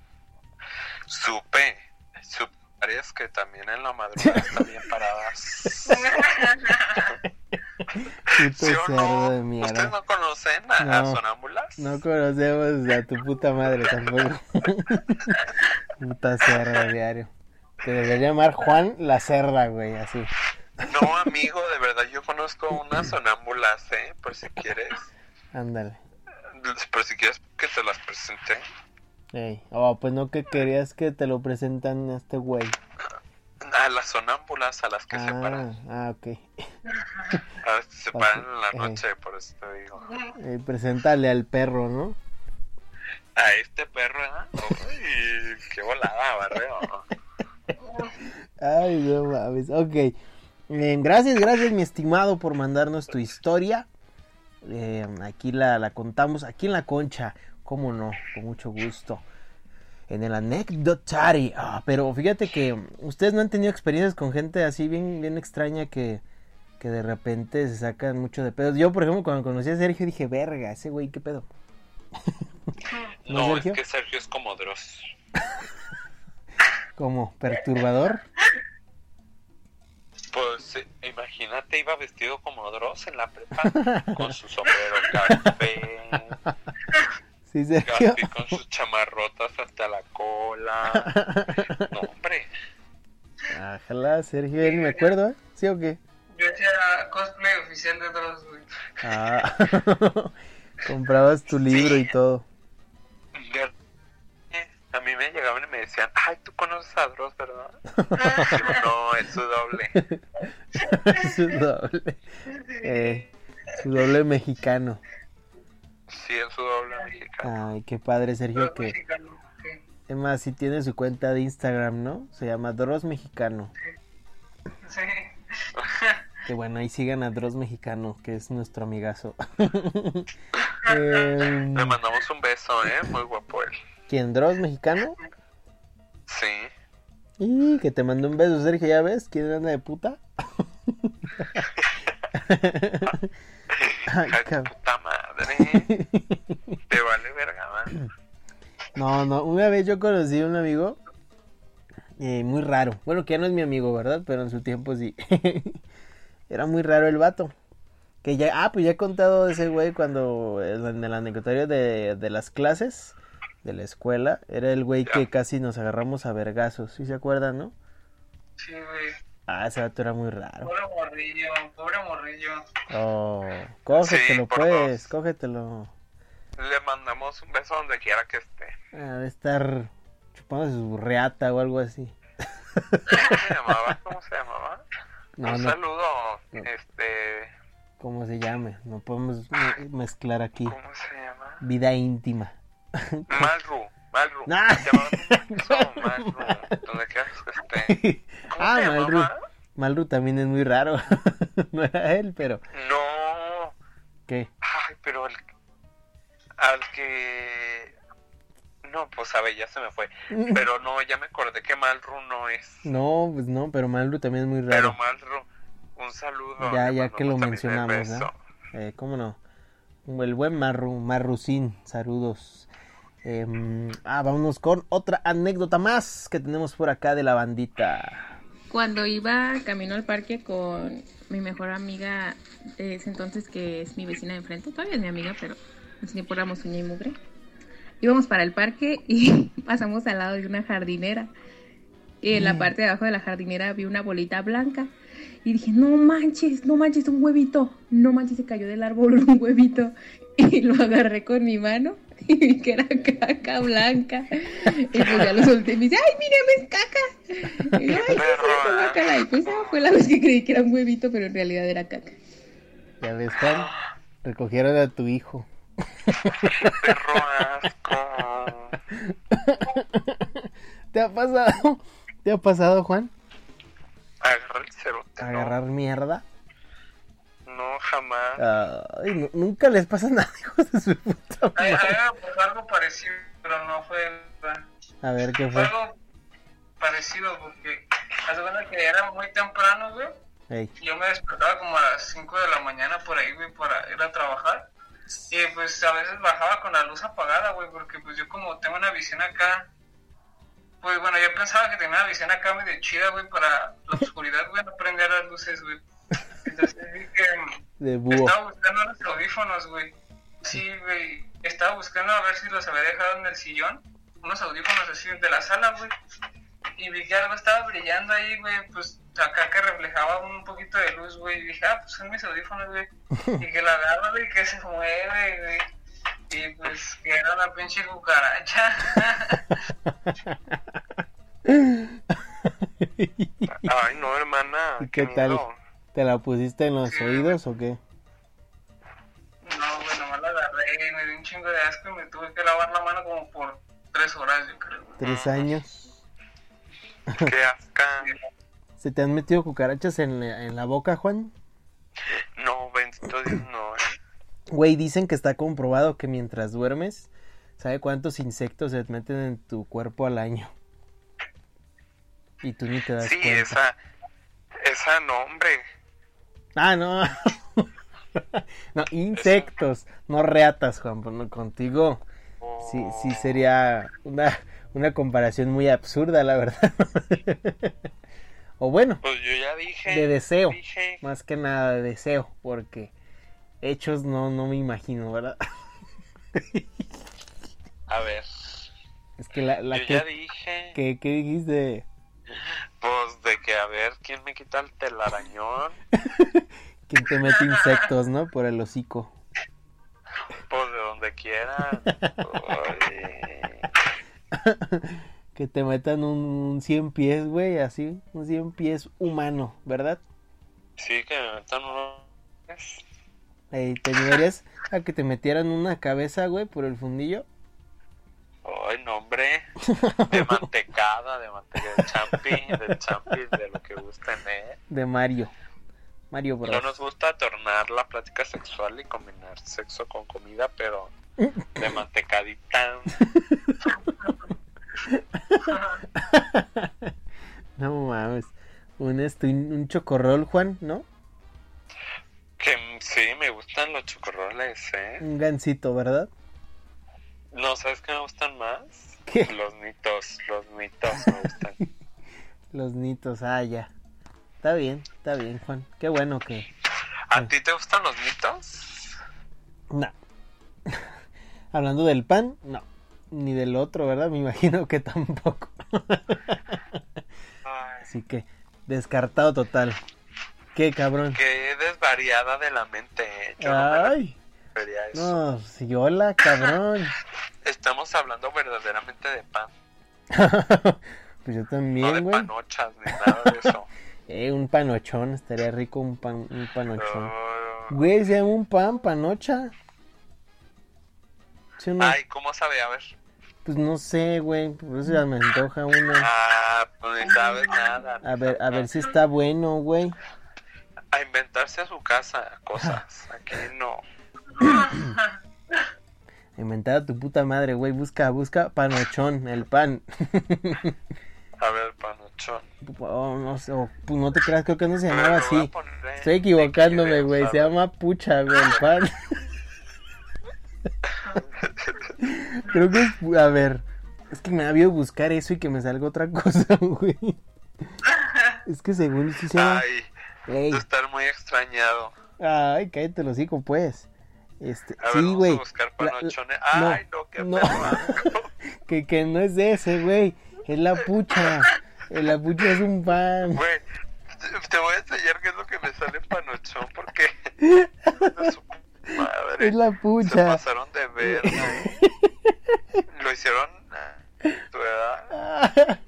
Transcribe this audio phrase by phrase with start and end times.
[1.06, 1.78] Supe,
[2.22, 5.88] supe varias que también en la madrugada están bien paradas.
[7.86, 9.30] Puto ¿Sí o cerdo no?
[9.30, 9.90] de ¿Ustedes mierda.
[9.90, 11.14] no conocen a, a No.
[11.14, 11.78] sonámbulas?
[11.78, 14.40] No conocemos a tu puta madre tampoco.
[15.98, 17.28] puta cerda diario.
[17.84, 20.24] Te debería llamar Juan la cerda, güey, así.
[21.00, 24.14] No, amigo, de verdad, yo conozco unas sonámbulas, ¿eh?
[24.22, 24.88] Por si quieres.
[25.52, 25.96] Ándale.
[26.90, 28.58] Por si quieres que te las presente.
[29.32, 29.62] Ey.
[29.70, 32.68] Oh, pues no que querías que te lo presentan a este güey.
[33.72, 35.78] A las sonámbulas a las que se paran.
[35.88, 36.38] Ah, ah, ok.
[37.66, 38.78] A veces se paran en la Ey.
[38.78, 40.00] noche, por eso te digo.
[40.40, 42.14] Eh, preséntale al perro, ¿no?
[43.34, 44.48] A este perro, ¿eh?
[44.52, 47.04] Uy, qué volada, barreo.
[48.60, 49.70] Ay, no mames.
[49.70, 49.94] Ok.
[49.94, 53.86] Eh, gracias, gracias, mi estimado, por mandarnos tu historia.
[54.68, 57.34] Eh, aquí la, la contamos, aquí en la concha.
[57.62, 58.10] ¿Cómo no?
[58.34, 59.22] Con mucho gusto.
[60.08, 61.54] En el anecdotary.
[61.56, 65.86] Ah, pero fíjate que ustedes no han tenido experiencias con gente así bien, bien extraña
[65.86, 66.20] que,
[66.78, 68.76] que de repente se sacan mucho de pedos.
[68.76, 71.44] Yo, por ejemplo, cuando conocí a Sergio dije, verga, ese güey, ¿qué pedo?
[73.26, 73.72] ¿No, No, Sergio?
[73.72, 75.00] es que Sergio es como Dross.
[76.94, 78.20] Como perturbador.
[80.32, 86.00] Pues eh, imagínate, iba vestido como Dross en la prepa, con su sombrero café,
[87.52, 87.94] Sí, Sergio.
[88.00, 90.92] Gaspi con sus chamarrotas hasta la cola.
[91.92, 92.46] No, hombre.
[93.76, 95.34] Ojalá, Sergio, él me acuerdo, ¿eh?
[95.54, 95.98] ¿Sí o qué?
[96.38, 96.68] Yo hacía
[97.10, 98.62] cosplay oficial de Dross, güey.
[99.02, 99.56] Ah,
[100.86, 102.44] comprabas tu libro y todo.
[104.92, 107.70] A mí me llegaban y me decían, ay, tú conoces a Dross, ¿verdad?
[108.50, 109.90] Yo, no, es su doble.
[111.34, 112.16] su doble.
[112.82, 113.32] Eh,
[113.82, 115.00] su doble mexicano.
[116.12, 117.68] Sí, es su doble mexicano.
[117.68, 118.84] Ay, qué padre, Sergio, que...
[118.84, 119.30] mexicano,
[119.62, 119.68] sí.
[120.08, 122.26] Es más, sí tiene su cuenta de Instagram, ¿no?
[122.32, 123.72] Se llama Dross Mexicano.
[124.88, 125.00] Sí.
[126.46, 129.36] Que bueno, ahí sigan a Dross Mexicano, que es nuestro amigazo.
[130.88, 132.98] Em, Le mandamos un beso, ¿eh?
[133.10, 133.70] Muy guapo él.
[134.08, 134.32] ¿Quién?
[134.32, 135.14] ¿Dross Mexicano?
[136.26, 136.46] Sí.
[137.38, 139.28] Y que te mandó un beso, Sergio, ¿ya ves?
[139.28, 140.18] ¿Quién anda de puta?
[144.08, 145.31] Ay, puta madre.
[145.48, 148.08] Te vale verga, man.
[148.94, 150.98] No, no, una vez yo conocí a un amigo
[152.18, 153.00] eh, muy raro.
[153.04, 154.22] Bueno, que ya no es mi amigo, ¿verdad?
[154.26, 155.16] Pero en su tiempo sí.
[156.50, 157.50] Era muy raro el vato.
[158.22, 162.14] Que ya, ah, pues ya he contado de ese güey cuando en el anecdotario de,
[162.14, 163.16] de las clases
[163.64, 164.40] de la escuela.
[164.48, 166.92] Era el güey que casi nos agarramos a vergazos.
[166.92, 167.72] ¿Sí se acuerdan, no?
[168.56, 169.31] Sí, güey.
[169.54, 170.66] Ah, ese vato era muy raro.
[170.66, 172.64] Pobre morrillo, pobre morrillo.
[172.94, 173.46] Oh,
[173.84, 175.08] cógetelo, Sí, pues, dos.
[175.08, 175.88] cógetelo.
[176.58, 178.66] Le mandamos un beso donde quiera que esté.
[178.96, 179.90] Ha de estar
[180.34, 182.10] chupándose su reata o algo así.
[182.74, 183.98] ¿Cómo se llamaba?
[184.02, 184.84] ¿Cómo se llamaba?
[185.36, 186.62] No, un no, saludo, No.
[186.64, 187.04] este,
[187.98, 188.78] ¿cómo se llame?
[188.84, 190.64] No podemos me- mezclar aquí.
[190.64, 191.56] ¿cómo se llama?
[191.60, 192.52] Vida íntima.
[193.28, 194.44] Malru, Malru.
[194.50, 194.76] Ah.
[195.48, 196.32] Beso, Malru,
[196.86, 198.24] donde quieras que esté.
[198.52, 199.22] ¿Cómo Ah, Malru.
[199.74, 200.96] Malru también es muy raro.
[201.72, 203.72] no era él, pero No,
[204.26, 204.48] ¿qué?
[204.60, 205.34] ay, pero el,
[206.58, 207.94] al que...
[208.92, 210.06] No, pues sabe, ya se me fue.
[210.54, 212.78] Pero no, ya me acordé que Malru no es.
[212.84, 214.96] No, pues no, pero Malru también es muy Pero raro.
[214.98, 215.46] Malru,
[215.96, 216.72] un saludo.
[216.74, 218.10] Ya, ya que lo mencionamos.
[218.74, 219.38] Eh, ¿Cómo no?
[220.22, 222.68] El buen Marru, Marrucín, saludos.
[223.24, 228.31] Em, ah, vámonos con otra anécdota más que tenemos por acá de la bandita.
[228.72, 232.34] Cuando iba camino al parque con mi mejor amiga
[232.78, 235.56] de ese entonces, que es mi vecina de enfrente, todavía es mi amiga, pero
[236.00, 237.12] nos tiempo éramos uña y mugre.
[238.00, 241.28] Íbamos para el parque y pasamos al lado de una jardinera.
[242.22, 242.58] Y en la Mm.
[242.58, 244.86] parte de abajo de la jardinera vi una bolita blanca.
[245.44, 247.70] Y dije, no manches, no manches, un huevito.
[247.90, 249.92] No manches, se cayó del árbol un huevito.
[250.38, 251.96] Y lo agarré con mi mano
[252.28, 254.24] y vi que era caca blanca.
[254.30, 257.80] Y pues ya lo solté y me dice, ay, mírame, es caca.
[257.82, 259.18] Y yo, ay, ¿qué es guácala?".
[259.20, 261.68] Y pues ah, fue la vez que creí que era un huevito, pero en realidad
[261.68, 262.12] era caca.
[263.02, 263.66] Ya ves, Juan,
[264.24, 265.46] recogieron a tu hijo.
[266.82, 267.14] Perro
[267.62, 268.70] asco.
[270.92, 271.78] ¿Te ha pasado?
[272.22, 273.10] ¿Te ha pasado, Juan?
[274.20, 275.22] Agarra el cerote.
[275.22, 275.28] ¿no?
[275.28, 276.22] Agarrar mierda.
[277.62, 278.40] No, jamás.
[279.04, 281.72] Ay, nu- nunca les pasa nada, hijos de su puta madre.
[281.72, 284.22] me pasó algo parecido, pero no fue.
[285.02, 285.62] A ver, ¿qué Fue fue?
[285.80, 285.96] algo
[286.80, 287.86] parecido porque.
[288.28, 290.08] Hace cuenta que era muy temprano, güey.
[290.50, 293.88] Ey, Yo me despertaba como a las 5 de la mañana por ahí, güey, para
[293.90, 294.68] ir a trabajar.
[295.30, 298.76] Y pues a veces bajaba con la luz apagada, güey, porque pues yo como tengo
[298.76, 299.66] una visión acá,
[300.80, 303.98] pues bueno, yo pensaba que tenía una visión acá muy de chida, güey, para la
[304.00, 305.80] oscuridad, güey, no prender las luces, güey.
[306.44, 307.24] Entonces vi que
[307.78, 308.14] de búho.
[308.14, 309.94] estaba buscando los audífonos, güey.
[310.42, 313.80] Sí, güey, estaba buscando a ver si los había dejado en el sillón,
[314.22, 315.90] unos audífonos así de la sala, güey.
[316.76, 320.92] Y vi que algo estaba brillando ahí, güey, pues acá que reflejaba un poquito de
[320.92, 321.40] luz, güey.
[321.40, 322.88] Y dije, ah, pues son mis audífonos, güey.
[323.40, 325.58] Y que la agarro, güey, que se mueve, güey.
[326.30, 328.76] Y pues que era una pinche cucaracha.
[333.68, 334.78] Ay, no, hermana.
[334.80, 335.30] ¿Y qué tal?
[335.30, 335.61] miedo.
[335.94, 337.02] ¿Te la pusiste en los Sí.
[337.04, 337.76] oídos o qué?
[339.58, 342.32] no, güey, nomás la agarré y me dio un chingo de asco y me tuve
[342.34, 343.60] que lavar la mano como por
[343.92, 344.84] tres horas, yo creo.
[344.98, 345.30] ¿Tres Mm.
[345.30, 346.04] años?
[347.18, 348.04] Qué asca.
[348.78, 351.32] ¿Se te han metido cucarachas en la, en la boca, Juan?
[352.38, 353.76] No, bendito Dios, no.
[353.76, 353.80] eh.
[354.50, 357.10] Güey, dicen que está comprobado que mientras duermes,
[357.58, 360.50] ¿sabe cuántos insectos se meten en tu cuerpo al año?
[362.42, 363.40] Y tú ni te das Sí, cuenta.
[363.40, 363.76] esa.
[364.64, 365.48] Esa nombre.
[366.54, 367.02] Ah, no.
[368.74, 371.02] no, insectos, no reatas, Juan.
[371.02, 372.00] pues no, contigo
[372.70, 374.38] sí, sí sería una,
[374.74, 376.72] una comparación muy absurda, la verdad.
[378.58, 379.94] o bueno, Pues yo ya dije.
[379.94, 380.50] de deseo.
[380.50, 380.98] Dije.
[381.02, 382.92] Más que nada de deseo, porque
[383.60, 385.36] hechos no, no me imagino, ¿verdad?
[387.86, 388.24] A ver.
[389.18, 390.72] Es que la, la yo que, ya dije.
[390.74, 391.84] que, que dijiste,
[392.80, 395.72] Pues de que a ver quién me quita el telarañón.
[396.88, 398.28] quien te mete insectos, ¿no?
[398.28, 399.12] Por el hocico.
[400.48, 401.82] Pues de donde quieran.
[405.34, 409.98] Que te metan un, un 100 pies, güey, así, un 100 pies humano, ¿verdad?
[410.76, 412.04] Sí, que me metan uno.
[413.50, 417.24] Ey, ¿Te ayudarías a que te metieran una cabeza, güey, por el fundillo?
[418.44, 419.42] Ay, no, hombre.
[420.10, 422.30] De mantecada, de manteca de champi,
[422.66, 424.58] de champi, de lo que gusten, ¿eh?
[424.68, 425.30] De Mario.
[426.10, 426.62] Mario No Bros.
[426.62, 432.78] nos gusta tornar la plática sexual y combinar sexo con comida, pero de mantecadita.
[437.58, 438.24] No mames.
[438.78, 440.84] Un, este, un, un chocorrol, Juan, ¿no?
[442.38, 444.98] Que mm, sí, me gustan los chocorroles, ¿eh?
[445.00, 446.08] Un gansito, ¿verdad?
[447.32, 448.60] No, ¿sabes qué me gustan más?
[449.06, 449.24] ¿Qué?
[449.32, 451.54] Los mitos, los mitos me gustan.
[452.52, 453.70] Los nitos, ah, ya.
[454.36, 455.64] Está bien, está bien, Juan.
[455.80, 456.54] Qué bueno que...
[457.08, 458.94] ¿A ti te gustan los mitos?
[459.70, 459.90] No.
[461.52, 462.62] Hablando del pan, no.
[463.10, 464.10] Ni del otro, ¿verdad?
[464.10, 465.48] Me imagino que tampoco.
[467.80, 468.26] Así que,
[468.66, 469.74] descartado total.
[470.54, 471.14] Qué cabrón.
[471.14, 473.36] qué desvariada de la mente, ¿eh?
[473.40, 474.16] Yo no me la- Ay,
[474.54, 475.14] refería a eso.
[475.14, 476.86] No, sí, hola, cabrón.
[477.44, 479.48] Estamos hablando verdaderamente de pan.
[481.24, 482.12] pues yo no también, de güey.
[482.12, 483.66] panochas ni nada de eso.
[484.08, 487.04] Eh, un panochón, estaría rico un pan, un panochón.
[487.04, 487.66] Oh.
[487.70, 489.50] Güey, se llama un pan, panocha.
[491.56, 491.84] ¿Sí no?
[491.84, 492.60] Ay, ¿cómo sabe?
[492.60, 492.82] A ver.
[493.44, 495.92] Pues no sé, güey, por eso ya me antoja uno.
[495.96, 498.00] Ah, pues ni sabes nada.
[498.04, 499.90] A ver, a ver si está bueno, güey.
[500.90, 503.08] A inventarse a su casa cosas.
[503.12, 503.80] Aquí no.
[506.38, 507.72] Inventar a tu puta madre, güey.
[507.72, 509.82] Busca, busca panochón, el pan.
[511.40, 512.40] A ver, panochón.
[512.78, 515.48] Oh, no sé, oh, pues no te creas, creo que no se llamaba así.
[515.48, 517.26] poner Estoy equivocándome, güey.
[517.28, 518.82] Se llama pucha, güey, el pan.
[522.52, 523.62] Creo que es, a ver,
[524.10, 527.16] es que me había buscar eso y que me salga otra cosa, güey.
[528.46, 529.62] Es que según sí se llama...
[530.26, 531.92] Ay, estar muy extrañado.
[532.20, 533.88] ay, cállate los hocico, pues.
[534.42, 535.40] Este, A ver, sí, güey.
[536.42, 537.38] Ay, no, qué no.
[538.66, 540.14] Que, que no es ese, güey.
[540.46, 541.40] Es la pucha.
[541.90, 543.34] Eh, La pucha es un pan.
[543.34, 543.60] Güey,
[544.50, 547.04] te- voy a enseñar qué es lo que me sale panochón porque
[548.96, 549.48] madre.
[549.48, 550.26] Es la Se pucha.
[550.26, 551.30] pasaron de verga.
[551.30, 551.78] ¿eh?
[553.02, 553.48] Lo hicieron
[554.50, 555.80] tu edad.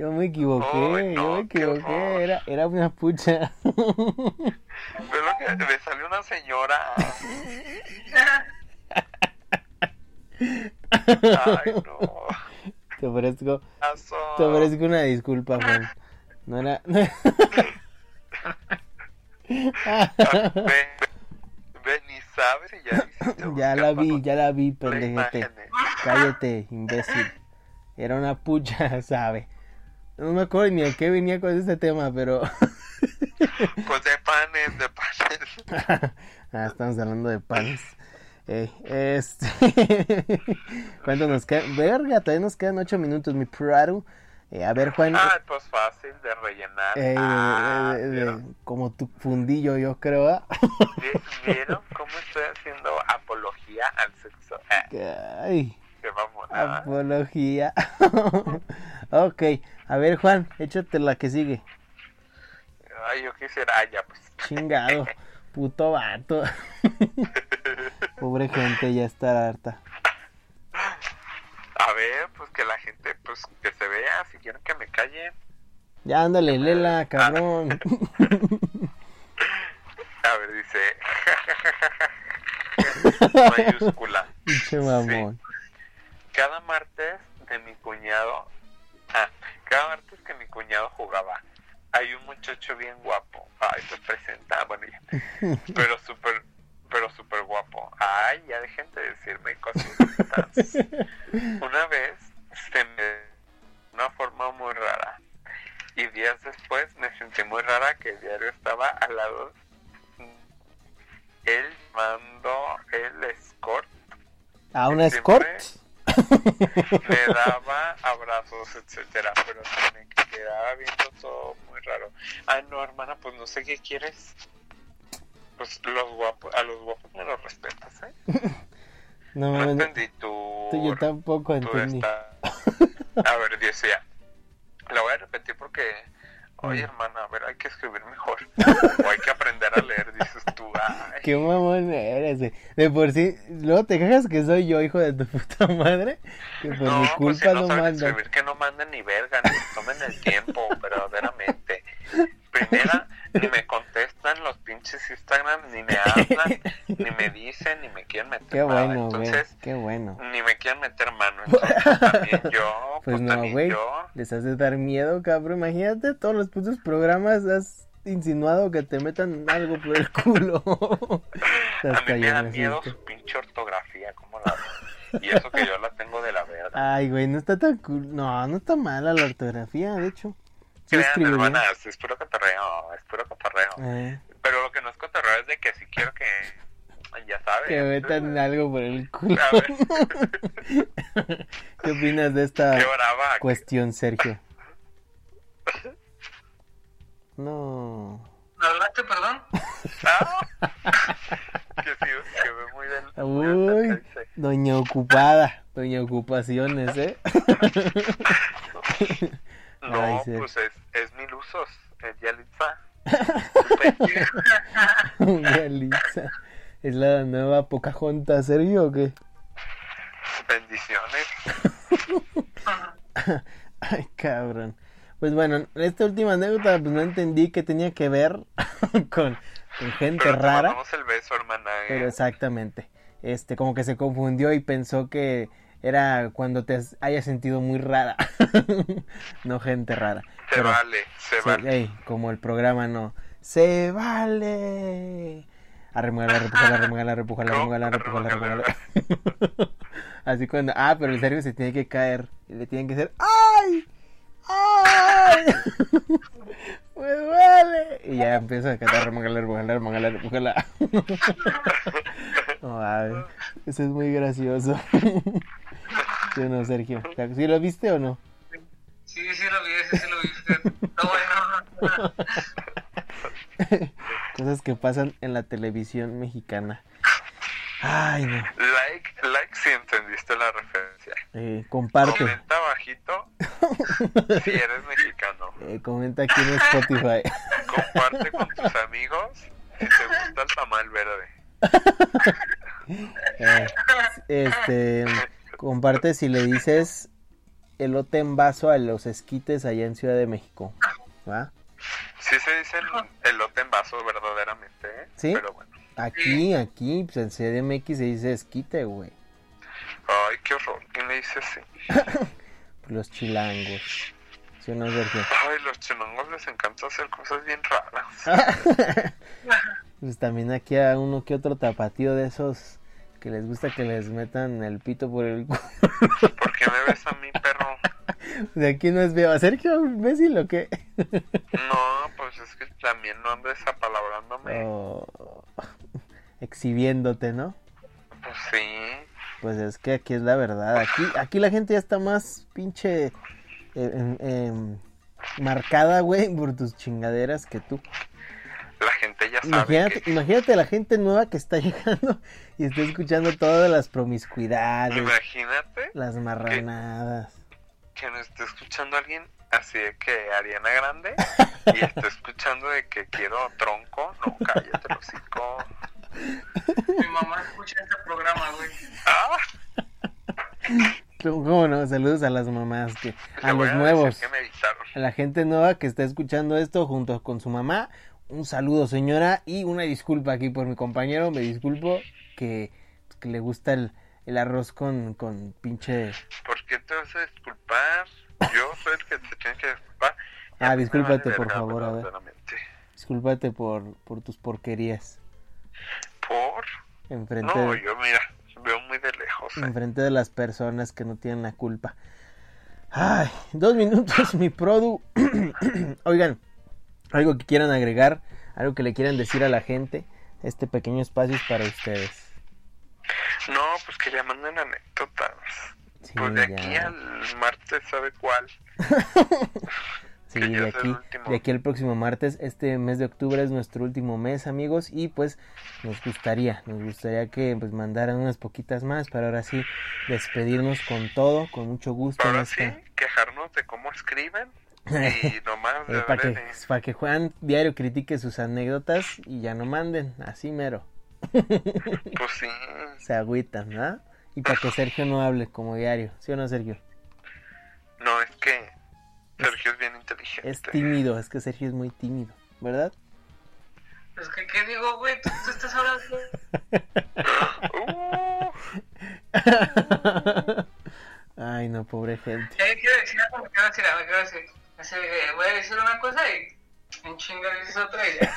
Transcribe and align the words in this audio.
Yo 0.00 0.10
me 0.10 0.24
equivoqué, 0.24 1.14
yo 1.14 1.32
me 1.36 1.46
qué 1.46 1.58
equivoqué. 1.58 2.24
Era, 2.24 2.42
era 2.46 2.66
una 2.66 2.88
pucha. 2.88 3.52
Ve 3.64 3.74
lo 3.74 5.36
que 5.36 5.66
me 5.66 5.78
salió 5.78 6.06
una 6.06 6.22
señora. 6.22 6.94
Ay, 10.40 11.74
no. 11.84 12.00
Te 12.98 13.06
ofrezco, 13.06 13.60
te 14.38 14.42
ofrezco 14.42 14.84
una 14.86 15.02
disculpa, 15.02 15.58
Juan. 15.62 15.90
No 16.46 16.60
era. 16.60 16.80
Ve, 16.86 17.10
ve, 21.84 22.02
ni 22.08 22.18
sabes 22.34 22.72
y 22.72 22.82
ya 22.88 23.06
ya 23.54 23.76
la 23.76 23.92
vi, 23.92 24.22
ya 24.22 24.34
la 24.34 24.52
vi, 24.52 24.72
pendejete. 24.72 25.50
Cállate, 26.02 26.68
imbécil. 26.70 27.30
Era 27.98 28.16
una 28.16 28.42
pucha, 28.42 29.02
sabe. 29.02 29.46
No 30.20 30.32
me 30.32 30.42
acuerdo 30.42 30.70
ni 30.72 30.82
de 30.82 30.94
qué 30.94 31.10
venía 31.10 31.40
con 31.40 31.58
este 31.58 31.76
tema, 31.76 32.12
pero. 32.14 32.42
Pues 33.86 34.02
de 34.04 34.10
panes, 34.24 34.78
de 34.78 34.88
panes. 34.90 36.12
ah, 36.52 36.66
estamos 36.66 36.98
hablando 36.98 37.28
de 37.30 37.40
panes. 37.40 37.80
Eh, 38.46 38.70
este. 38.84 39.46
¿Cuánto 41.04 41.26
nos 41.26 41.46
queda? 41.46 41.62
Verga, 41.76 42.20
todavía 42.20 42.40
nos 42.44 42.56
quedan 42.56 42.76
ocho 42.78 42.98
minutos, 42.98 43.32
mi 43.34 43.46
Prado. 43.46 44.04
Eh, 44.50 44.64
a 44.64 44.72
ver, 44.74 44.90
Juan. 44.90 45.16
Ah, 45.16 45.40
pues 45.46 45.62
fácil 45.64 46.10
de 46.22 46.34
rellenar. 46.34 46.96
eh, 46.98 47.14
ah, 47.16 47.94
de- 47.96 48.08
de- 48.10 48.24
de- 48.26 48.42
como 48.64 48.92
tu 48.92 49.08
fundillo, 49.18 49.78
yo 49.78 49.98
creo. 50.00 50.28
¿ah? 50.28 50.46
¿Vi- 51.00 51.52
¿Vieron 51.52 51.80
cómo 51.96 52.10
estoy 52.26 52.42
haciendo 52.56 52.90
apología 53.08 53.84
al 53.96 54.12
sexo? 54.22 54.56
Eh, 54.90 55.16
Ay, 55.42 55.78
que 56.02 56.10
vamos 56.10 56.46
Ah, 56.50 56.60
a... 56.62 56.76
apología. 56.78 57.72
ok, 59.10 59.42
a 59.90 59.96
ver, 59.96 60.16
Juan, 60.18 60.48
échate 60.60 61.00
la 61.00 61.16
que 61.16 61.28
sigue. 61.28 61.60
Ay, 63.08 63.24
yo 63.24 63.34
quisiera... 63.34 63.72
Ah, 63.76 63.84
ya, 63.90 64.04
pues. 64.04 64.20
Chingado, 64.46 65.04
puto 65.52 65.90
vato. 65.90 66.44
Pobre 68.20 68.48
gente, 68.48 68.94
ya 68.94 69.04
está 69.04 69.48
harta. 69.48 69.80
A 70.72 71.92
ver, 71.94 72.28
pues 72.36 72.48
que 72.50 72.64
la 72.64 72.78
gente, 72.78 73.16
pues 73.24 73.44
que 73.60 73.72
se 73.72 73.88
vea, 73.88 74.24
si 74.30 74.38
quieren 74.38 74.62
que 74.62 74.76
me 74.76 74.86
calle. 74.86 75.32
Ya 76.04 76.22
ándale, 76.22 76.56
lela, 76.56 77.06
cabrón. 77.06 77.70
A 80.22 80.36
ver, 80.38 80.52
dice... 80.52 80.78
mayúscula. 83.56 84.28
Pinche 84.44 84.78
mamón. 84.78 85.40
Cada 86.32 86.60
martes 86.60 87.18
de 87.48 87.58
mi 87.58 87.74
cuñado... 87.74 88.46
Ah, 89.70 89.76
cada 89.76 89.88
martes 89.88 90.20
que 90.26 90.34
mi 90.34 90.46
cuñado 90.46 90.88
jugaba, 90.90 91.40
hay 91.92 92.12
un 92.14 92.24
muchacho 92.26 92.76
bien 92.76 92.96
guapo. 93.02 93.48
Ay, 93.60 93.82
se 93.88 93.96
presenta, 93.98 94.64
bueno, 94.64 94.86
ya. 94.86 95.00
Pero 95.74 95.98
súper, 96.00 96.42
pero 96.88 97.08
súper 97.10 97.42
guapo. 97.44 97.90
Ay, 97.98 98.42
ya 98.48 98.60
dejen 98.60 98.90
de 98.92 99.02
decirme 99.10 99.54
cositas. 99.56 100.76
Una 101.32 101.86
vez 101.86 102.14
se 102.72 102.84
me... 102.84 103.02
de 103.02 103.20
una 103.92 104.10
forma 104.10 104.50
muy 104.52 104.72
rara. 104.74 105.20
Y 105.94 106.06
días 106.08 106.40
después 106.42 106.94
me 106.96 107.16
sentí 107.18 107.44
muy 107.44 107.62
rara 107.62 107.94
que 107.98 108.10
el 108.10 108.20
diario 108.20 108.48
estaba 108.48 108.88
al 108.88 109.14
lado. 109.16 109.52
Él 111.44 111.66
mandó 111.94 112.76
el 112.92 113.24
escort, 113.24 113.88
¿A 114.72 114.88
una 114.88 115.10
Siempre- 115.10 115.58
me 117.08 117.34
daba 117.34 117.96
abrazos, 118.02 118.74
etcétera, 118.76 119.32
pero 119.46 119.62
se 119.64 119.92
me 119.98 120.06
quedaba 120.30 120.74
viendo 120.74 121.04
todo 121.20 121.56
muy 121.68 121.80
raro. 121.80 122.10
Ah, 122.46 122.62
no, 122.62 122.82
hermana, 122.82 123.16
pues 123.16 123.34
no 123.36 123.46
sé 123.46 123.64
qué 123.64 123.78
quieres. 123.78 124.34
Pues 125.56 125.80
los 125.84 126.10
guapos, 126.12 126.54
a 126.54 126.62
los 126.62 126.80
guapos 126.82 127.12
me 127.14 127.24
los 127.24 127.42
respetas, 127.42 128.02
¿eh? 128.02 128.14
No 129.34 129.52
No 129.52 129.70
entendí 129.70 130.08
tu... 130.18 130.68
tú- 130.70 130.84
yo 130.88 130.96
tampoco 130.96 131.54
entendí. 131.54 131.98
esta- 131.98 132.26
A 133.24 133.36
ver, 133.36 133.58
decía, 133.58 134.02
la 134.90 135.02
voy 135.02 135.12
a 135.12 135.18
repetir 135.18 135.56
porque, 135.56 135.82
oye 136.62 136.82
hermana, 136.82 137.20
a 137.24 137.28
ver, 137.28 137.42
hay 137.44 137.54
que 137.56 137.68
escribir 137.68 138.04
mejor. 138.06 138.38
O 139.04 139.08
hay 139.08 139.18
que 139.18 139.30
aprender 139.30 139.70
a 139.74 139.80
leer, 139.82 140.12
dices 140.14 140.42
tú. 140.54 140.70
Ay, 140.74 141.20
Qué 141.22 141.36
mamón 141.36 141.92
eres, 141.92 142.38
güey. 142.38 142.52
De 142.76 142.90
por 142.90 143.12
sí, 143.12 143.36
luego 143.48 143.84
te 143.84 143.98
quejas 143.98 144.26
que 144.28 144.44
soy 144.44 144.66
yo, 144.66 144.80
hijo 144.80 144.98
de 144.98 145.12
tu 145.12 145.26
puta 145.26 145.66
madre. 145.68 146.18
Que 146.62 146.68
por 146.70 146.82
no, 146.82 147.00
mi 147.02 147.08
pues 147.18 147.38
si 147.38 147.44
culpa 147.44 147.54
no 147.54 147.60
no, 147.62 147.66
saben 147.68 147.82
manda. 147.84 148.08
escribir, 148.08 148.30
que 148.30 148.42
no 148.42 148.54
manden 148.54 148.90
ni 148.90 149.02
verga, 149.02 149.40
ni 149.44 149.50
tomen 149.74 149.96
el 150.06 150.20
tiempo, 150.20 150.68
verdaderamente. 150.82 151.84
Primera, 152.50 153.08
ni 153.34 153.48
me 153.48 153.66
contestan 153.66 154.42
los 154.44 154.56
pinches 154.58 155.10
Instagram, 155.10 155.60
ni 155.72 155.82
me 155.82 155.96
hablan, 156.04 156.60
ni 156.88 157.10
me 157.18 157.30
dicen, 157.30 157.80
ni 157.82 157.88
me 157.90 158.04
quieren 158.04 158.30
meter 158.30 158.46
Qué 158.48 158.58
nada. 158.58 158.86
bueno, 158.86 159.08
güey. 159.08 159.26
Entonces, 159.26 159.56
Qué 159.60 159.74
bueno. 159.74 160.18
ni 160.32 160.42
me 160.42 160.56
quieren 160.58 160.80
meter 160.80 161.12
mano. 161.12 161.42
Entonces, 161.46 162.00
también 162.00 162.40
yo, 162.52 163.00
Pues 163.04 163.16
pues, 163.16 163.20
no, 163.20 163.50
güey. 163.50 163.70
yo. 163.70 163.90
Les 164.14 164.32
hace 164.32 164.56
dar 164.56 164.76
miedo, 164.76 165.22
cabrón. 165.22 165.58
Imagínate, 165.58 166.14
todos 166.14 166.34
los 166.34 166.48
putos 166.48 166.78
programas 166.78 167.44
has 167.46 167.86
insinuado 168.04 168.70
que 168.70 168.82
te 168.82 168.98
metan 169.00 169.44
algo 169.48 169.78
por 169.80 169.96
el 169.96 170.10
culo. 170.10 170.62
A 171.82 172.00
mí 172.12 172.20
me 172.20 172.26
da 172.30 172.42
miedo 172.42 172.80
su 172.82 172.96
pinche 173.04 173.38
ortografía, 173.38 174.12
como 174.14 174.38
la. 174.40 174.54
Y 175.20 175.28
eso 175.30 175.50
que 175.50 175.66
yo 175.66 175.76
la 175.78 175.90
tengo 175.90 176.22
de 176.22 176.30
la 176.32 176.44
verga. 176.44 176.70
Ay, 176.94 177.10
güey, 177.10 177.26
no 177.26 177.38
está 177.38 177.58
tan 177.58 177.78
cool. 177.78 178.14
No, 178.14 178.46
no 178.46 178.58
está 178.58 178.76
mala 178.76 179.12
la 179.12 179.24
ortografía, 179.24 179.94
de 179.94 180.06
hecho. 180.08 180.36
Sí 180.90 180.96
Crean, 180.96 181.22
hermanas, 181.22 181.86
es 181.86 181.96
puro 181.96 182.18
cotorreo, 182.18 182.92
es 182.94 183.04
puro 183.04 183.24
cotorreo. 183.28 183.70
Eh, 183.78 184.18
Pero 184.42 184.62
lo 184.62 184.72
que 184.72 184.82
no 184.82 184.88
es 184.90 184.96
cotorreo 184.96 185.38
es 185.40 185.46
de 185.46 185.56
que 185.60 185.72
si 185.74 185.86
quiero 185.86 186.12
que, 186.12 186.24
ya 187.28 187.40
sabes. 187.44 187.68
que 187.68 187.80
metan 187.80 188.36
algo 188.46 188.72
por 188.72 188.82
el 188.82 189.08
culo. 189.08 189.40
A 189.40 189.50
ver, 189.52 189.66
¿Qué 191.84 191.90
opinas 191.92 192.34
de 192.34 192.42
esta 192.42 192.76
cuestión, 193.38 193.92
Sergio? 193.92 194.40
No. 197.36 198.20
¿Me 198.58 198.66
hablaste, 198.66 199.02
perdón? 199.04 199.42
Ah, 200.04 200.46
que 201.82 201.90
sí, 201.90 202.10
que 202.42 202.50
ve 202.50 202.64
muy 202.74 202.86
del... 202.86 203.04
Uy, 203.24 204.02
doña 204.36 204.76
ocupada, 204.76 205.64
doña 205.74 206.02
ocupaciones, 206.02 206.94
¿eh? 206.98 207.16
No, 209.82 210.22
pues 210.24 210.56
es, 210.56 210.72
es 210.92 211.14
mil 211.14 211.32
usos, 211.34 211.68
es 212.02 212.20
Yalitza. 212.20 212.78
Yalitza. 215.18 216.30
¿Es 216.82 216.94
la 216.94 217.24
nueva 217.24 217.68
Pocahontas, 217.68 218.46
Sergio, 218.46 218.84
o 218.84 218.92
qué? 218.92 219.12
Bendiciones. 220.48 221.26
Ay, 223.80 224.08
cabrón. 224.16 224.76
Pues 225.18 225.34
bueno, 225.34 225.66
esta 225.74 226.06
última 226.06 226.34
anécdota, 226.34 226.78
pues 226.78 226.90
no 226.92 227.00
entendí 227.00 227.50
que 227.50 227.62
tenía 227.62 227.90
que 227.92 228.08
ver 228.08 228.40
con, 229.10 229.36
con 229.78 229.92
gente 229.98 230.24
Pero 230.24 230.36
rara. 230.36 230.76
el 230.92 231.04
beso, 231.04 231.34
hermana. 231.34 231.70
¿eh? 231.82 231.86
Pero 231.88 232.08
exactamente. 232.08 232.88
Este, 233.22 233.56
como 233.56 233.74
que 233.74 233.84
se 233.84 233.96
confundió 233.98 234.52
y 234.52 234.60
pensó 234.60 235.10
que 235.10 235.50
era 235.82 236.30
cuando 236.32 236.64
te 236.64 236.78
hayas 237.00 237.24
sentido 237.24 237.60
muy 237.60 237.78
rara. 237.78 238.16
no 239.44 239.60
gente 239.60 239.94
rara. 239.94 240.22
Se 240.50 240.56
Pero- 240.56 240.68
vale, 240.70 240.96
se 241.18 241.40
vale. 241.44 241.90
como 242.04 242.30
el 242.30 242.38
programa 242.38 242.88
no. 242.88 243.14
¡Se 243.40 243.90
vale! 243.92 245.46
Arremugala, 245.92 246.38
repujala, 246.38 246.76
repujala, 246.78 247.14
No, 247.50 247.56
arremugala, 247.56 247.90
repujala. 247.90 248.62
Así 250.24 250.46
cuando. 250.46 250.72
Ah, 250.76 250.96
pero 250.98 251.12
el 251.12 251.20
serio 251.20 251.40
se 251.42 251.52
tiene 251.52 251.72
que 251.72 251.88
caer. 251.88 252.28
Y 252.48 252.54
le 252.54 252.66
tienen 252.66 252.86
que 252.86 252.94
hacer. 252.94 253.12
¡Ay! 253.18 253.84
¡Ay! 254.48 255.46
¡Me 256.96 257.10
duele! 257.12 258.00
Y 258.04 258.16
ya 258.18 258.34
empieza 258.36 258.72
a 258.72 258.76
cantar 258.78 259.04
remangala, 259.06 259.40
remangala, 259.40 259.72
remangala, 259.74 260.10
remangala. 260.10 260.66
No, 262.60 262.80
ay, 262.82 263.12
eso 263.66 263.82
es 263.82 263.88
muy 263.88 264.12
gracioso. 264.12 264.78
¿Sí 266.34 266.40
o 266.40 266.48
no, 266.48 266.64
Sergio? 266.64 267.02
¿Sí 267.34 267.46
lo 267.46 267.60
viste 267.60 267.92
o 267.92 267.98
no? 267.98 268.18
Sí, 269.04 269.34
sí 269.34 269.44
lo 269.50 269.64
vi, 269.64 269.98
sí 269.98 270.06
lo 270.08 270.20
vi. 270.20 270.28
fíjate. 270.28 270.68
Está 270.82 271.08
bueno. 271.08 272.14
Cosas 274.36 274.62
que 274.62 274.76
pasan 274.76 275.14
en 275.20 275.34
la 275.34 275.42
televisión 275.42 276.20
mexicana. 276.20 276.82
Ay, 277.82 278.26
no. 278.26 278.36
Like, 278.36 279.10
like 279.28 279.54
si 279.54 279.70
entendiste 279.70 280.36
la 280.36 280.52
referencia. 280.52 281.14
Eh, 281.32 281.64
comparte. 281.68 282.18
Comenta 282.18 282.58
bajito 282.58 283.30
si 284.44 284.50
eres 284.50 284.84
mexicano. 284.86 285.54
Eh, 285.62 285.80
comenta 285.82 286.22
aquí 286.22 286.40
en 286.40 286.54
Spotify. 286.54 287.22
Comparte 287.66 288.30
con 288.30 288.48
tus 288.48 288.76
amigos 288.76 289.30
si 289.78 289.86
te 289.86 290.06
gusta 290.06 290.42
el 290.42 290.48
tamal 290.54 290.90
verde. 290.90 291.28
Eh, 293.38 293.66
este, 294.26 295.04
comparte 295.60 296.14
si 296.14 296.30
le 296.30 296.42
dices 296.46 297.10
elote 297.76 298.16
en 298.16 298.34
vaso 298.34 298.70
a 298.70 298.78
los 298.78 299.04
esquites 299.04 299.66
allá 299.66 299.84
en 299.84 299.94
Ciudad 299.94 300.16
de 300.16 300.26
México. 300.26 300.72
¿Va? 301.28 301.52
Sí 302.18 302.36
se 302.40 302.58
dice 302.58 302.78
elote 303.24 303.60
en 303.60 303.70
vaso 303.70 304.02
verdaderamente, 304.02 304.88
¿eh? 304.88 305.08
¿Sí? 305.16 305.32
Pero 305.34 305.52
bueno. 305.52 305.70
Aquí, 305.96 306.54
aquí, 306.54 307.04
pues 307.04 307.18
en 307.18 307.28
CDMX 307.28 307.98
se 307.98 308.04
dice 308.04 308.32
esquite, 308.32 308.84
güey. 308.84 309.12
Ay, 310.08 310.36
qué 310.44 310.54
horror. 310.54 310.82
¿Quién 310.92 311.08
le 311.08 311.16
dice 311.16 311.38
así? 311.38 311.60
Los 312.88 313.10
chilangos. 313.10 314.14
¿Sí 314.64 314.72
no? 314.72 314.86
Ay, 314.86 315.58
los 315.64 315.78
chilangos 315.80 316.30
les 316.30 316.46
encanta 316.48 316.86
hacer 316.86 317.08
cosas 317.10 317.44
bien 317.44 317.60
raras. 317.64 319.14
Pues 320.00 320.16
también 320.16 320.50
aquí 320.50 320.78
a 320.78 320.98
uno 320.98 321.26
que 321.26 321.34
otro 321.34 321.56
tapatío 321.56 322.14
de 322.14 322.26
esos 322.26 322.79
que 323.20 323.30
les 323.30 323.46
gusta 323.46 323.70
que 323.70 323.84
les 323.84 324.08
metan 324.08 324.64
el 324.64 324.80
pito 324.80 325.10
por 325.10 325.24
el 325.24 325.46
culo. 325.46 325.60
¿Por 326.00 326.52
qué 326.52 326.66
me 326.66 326.92
ves 326.92 327.06
a 327.06 327.12
mí, 327.16 327.28
perro? 327.32 327.76
De 328.54 328.68
aquí 328.68 328.90
no 328.90 329.00
es 329.00 329.14
veo. 329.14 329.30
¿A 329.30 329.38
Sergio 329.38 329.84
imbécil 329.84 330.36
o 330.38 330.48
qué? 330.48 330.68
No, 330.96 332.10
pues 332.16 332.38
es 332.38 332.56
que 332.56 332.66
también 332.80 333.20
no 333.22 333.30
andes 333.30 333.58
apalabrándome. 333.66 334.64
Oh, 334.64 335.44
exhibiéndote, 336.40 337.32
¿no? 337.32 337.54
Pues 338.22 338.36
sí. 338.50 339.06
Pues 339.42 339.56
es 339.58 339.78
que 339.78 339.94
aquí 339.94 340.14
es 340.14 340.22
la 340.22 340.36
verdad. 340.36 340.78
Aquí, 340.78 341.02
aquí 341.18 341.38
la 341.38 341.50
gente 341.50 341.74
ya 341.74 341.78
está 341.78 341.98
más 341.98 342.46
pinche 342.52 343.12
eh, 343.74 344.76
marcada, 345.38 346.00
güey, 346.00 346.34
por 346.34 346.54
tus 346.56 346.76
chingaderas 346.76 347.46
que 347.46 347.60
tú. 347.60 347.80
La 348.80 348.92
gente 348.92 349.30
ya 349.30 349.40
sabe 349.42 349.48
Imagínate, 349.48 350.00
que... 350.02 350.10
imagínate 350.10 350.56
la 350.56 350.64
gente 350.66 350.98
nueva 350.98 351.28
que 351.28 351.36
está 351.36 351.58
llegando 351.60 352.20
y 352.58 352.64
está 352.64 352.80
escuchando 352.82 353.36
todas 353.36 353.70
las 353.70 353.88
promiscuidades, 353.88 354.96
Imagínate 354.96 355.90
las 355.94 356.16
marranadas. 356.16 357.32
que 357.94 358.10
nos 358.10 358.20
esté 358.20 358.44
escuchando 358.44 358.96
alguien 358.96 359.28
así 359.50 359.78
de 359.78 359.96
que 359.98 360.32
Ariana 360.38 360.70
Grande 360.70 361.14
y 361.66 361.84
está 361.84 362.08
escuchando 362.08 362.68
de 362.70 362.86
que 362.88 363.06
quiero 363.06 363.36
tronco. 363.58 364.14
No, 364.26 364.36
cállate, 364.46 364.88
los 364.88 364.98
hocico. 364.98 365.64
Mi 366.98 367.06
mamá 367.08 367.42
escucha 367.42 367.76
este 367.82 367.96
programa, 368.04 368.50
güey. 368.56 368.70
Ah, 369.06 369.36
¿Cómo 371.22 371.68
no? 371.68 371.86
Saludos 371.86 372.22
a 372.22 372.30
las 372.30 372.46
mamás, 372.48 372.94
que, 372.96 373.14
a 373.42 373.52
le 373.52 373.58
los 373.58 373.74
nuevos, 373.74 374.18
que 374.18 374.28
me 374.28 374.38
a 374.94 374.98
la 374.98 375.12
gente 375.12 375.44
nueva 375.44 375.74
que 375.74 375.86
está 375.86 376.02
escuchando 376.02 376.56
esto 376.56 376.86
junto 376.86 377.22
con 377.22 377.40
su 377.40 377.50
mamá. 377.50 377.90
Un 378.30 378.44
saludo, 378.44 378.86
señora, 378.86 379.42
y 379.44 379.64
una 379.64 379.82
disculpa 379.82 380.32
aquí 380.32 380.50
por 380.50 380.66
mi 380.66 380.76
compañero. 380.76 381.30
Me 381.30 381.40
disculpo 381.40 382.00
que, 382.36 382.70
que 383.18 383.28
le 383.28 383.40
gusta 383.40 383.72
el, 383.72 383.92
el 384.26 384.38
arroz 384.38 384.72
con, 384.72 385.14
con 385.14 385.52
pinche. 385.60 386.12
¿Por 386.46 386.64
qué 386.66 386.78
te 386.78 386.94
vas 386.94 387.14
a 387.16 387.20
disculpar? 387.20 388.06
Yo 388.54 388.70
soy 388.82 388.92
el 388.98 389.04
que 389.06 389.18
te 389.18 389.36
tiene 389.36 389.56
que 389.58 389.66
disculpar. 389.68 390.16
Ah, 390.60 390.76
discúlpate, 390.76 391.30
por 391.30 391.50
favor, 391.50 391.82
a 391.82 391.92
ver. 391.92 392.06
Discúlpate 392.92 393.50
por, 393.50 393.94
por 394.04 394.20
tus 394.22 394.36
porquerías. 394.36 395.18
¿Por? 396.28 396.64
Enfrente, 397.08 397.52
No, 397.52 397.72
de, 397.72 397.82
yo 397.82 397.96
mira, 397.96 398.20
veo 398.62 398.78
muy 398.82 398.98
de 398.98 399.10
lejos. 399.12 399.56
¿eh? 399.56 399.60
enfrente 399.64 400.02
de 400.02 400.10
las 400.10 400.30
personas 400.30 400.92
que 400.92 401.04
no 401.04 401.16
tienen 401.16 401.42
la 401.42 401.52
culpa. 401.52 401.96
Ay, 402.90 403.28
dos 403.52 403.74
minutos, 403.74 404.34
mi 404.34 404.50
produ. 404.50 405.00
Oigan, 406.04 406.38
algo 407.12 407.36
que 407.38 407.44
quieran 407.44 407.70
agregar, 407.70 408.22
algo 408.54 408.74
que 408.74 408.82
le 408.82 408.94
quieran 408.94 409.16
decir 409.16 409.44
a 409.44 409.48
la 409.48 409.60
gente. 409.60 410.04
Este 410.42 410.66
pequeño 410.66 411.02
espacio 411.02 411.36
es 411.36 411.42
para 411.48 411.64
ustedes. 411.64 412.32
No, 413.48 413.62
pues 413.84 413.98
que 413.98 414.10
ya 414.10 414.22
manden 414.22 414.58
anécdotas. 414.58 415.76
Sí, 416.02 416.12
pues 416.14 416.34
de 416.34 416.42
aquí 416.42 416.76
al 416.76 417.36
martes, 417.38 417.80
¿sabe 417.90 418.10
cuál? 418.12 418.46
Sí, 420.30 420.38
de 420.48 420.68
aquí, 420.68 420.96
de 421.28 421.36
aquí 421.36 421.50
al 421.50 421.60
próximo 421.60 421.94
martes, 421.96 422.38
este 422.40 422.78
mes 422.78 422.98
de 422.98 423.06
octubre 423.06 423.42
es 423.42 423.50
nuestro 423.50 423.84
último 423.84 424.16
mes, 424.16 424.46
amigos, 424.46 424.88
y 424.92 425.08
pues 425.08 425.38
nos 425.82 426.02
gustaría, 426.04 426.62
nos 426.66 426.82
gustaría 426.82 427.28
que 427.28 427.56
pues 427.58 427.72
mandaran 427.72 428.16
unas 428.16 428.38
poquitas 428.38 428.84
más 428.84 429.10
para 429.10 429.26
ahora 429.26 429.42
sí 429.42 429.62
despedirnos 430.08 430.80
con 430.82 431.12
todo, 431.14 431.48
con 431.50 431.66
mucho 431.66 431.92
gusto. 431.92 432.22
en 432.22 432.30
Ahora 432.30 432.44
sí, 432.44 432.62
quejarnos 432.94 433.52
de 433.52 433.64
cómo 433.64 433.90
escriben 433.90 434.48
y 434.86 435.40
nomás 435.46 435.74
Eh, 435.88 436.02
para, 436.06 436.20
que, 436.22 436.40
para 436.66 436.80
que 436.80 436.92
Juan 436.92 437.32
diario 437.40 437.74
critique 437.74 438.18
sus 438.18 438.38
anécdotas 438.38 439.20
y 439.26 439.40
ya 439.42 439.54
no 439.54 439.64
manden, 439.64 440.14
así 440.24 440.50
mero. 440.50 440.84
Pues 441.32 442.30
sí, 442.38 442.48
Se 442.98 443.14
agüitan, 443.14 443.68
¿verdad? 443.70 444.00
Y 444.34 444.42
para 444.42 444.56
que 444.56 444.70
Sergio 444.72 445.04
no 445.06 445.22
hable 445.22 445.46
como 445.48 445.76
diario, 445.76 446.12
¿sí 446.20 446.32
o 446.32 446.36
no, 446.36 446.48
Sergio? 446.48 446.78
no, 448.00 448.22
es 448.22 448.30
que 448.36 448.70
Sergio 449.38 449.72
es 449.72 449.78
bien 449.78 449.94
inteligente. 449.96 450.48
Es 450.50 450.62
tímido, 450.62 451.18
es 451.18 451.28
que 451.28 451.40
Sergio 451.40 451.68
es 451.68 451.74
muy 451.74 451.90
tímido, 451.90 452.32
¿verdad? 452.60 452.92
Pues 454.14 454.28
que, 454.30 454.46
¿qué 454.46 454.64
digo, 454.66 454.96
güey? 454.98 455.20
¿Tú, 455.22 455.30
tú 455.44 455.50
estás 455.50 455.74
hablando. 455.74 456.16
Uh, 457.72 458.50
Ay, 461.36 461.68
no, 461.68 461.84
pobre 461.84 462.16
gente. 462.18 462.54
¿Qué 462.56 462.78
quiero 462.80 463.00
decir? 463.00 463.20
algo? 463.20 463.44
¿Qué 463.44 463.50
quiero 463.50 463.68
decir? 463.68 463.84
algo? 463.84 464.04
quiero 464.06 464.18
decir. 464.18 464.59
Así, 464.80 464.94
eh, 464.96 465.32
voy 465.36 465.46
a 465.46 465.54
decir 465.54 465.76
una 465.76 466.00
cosa 466.00 466.20
y 466.30 466.56
un 467.08 467.16
chingo 467.18 467.44
dices 467.60 467.76
otra 467.76 468.02
y 468.08 468.18
ya. 468.18 468.34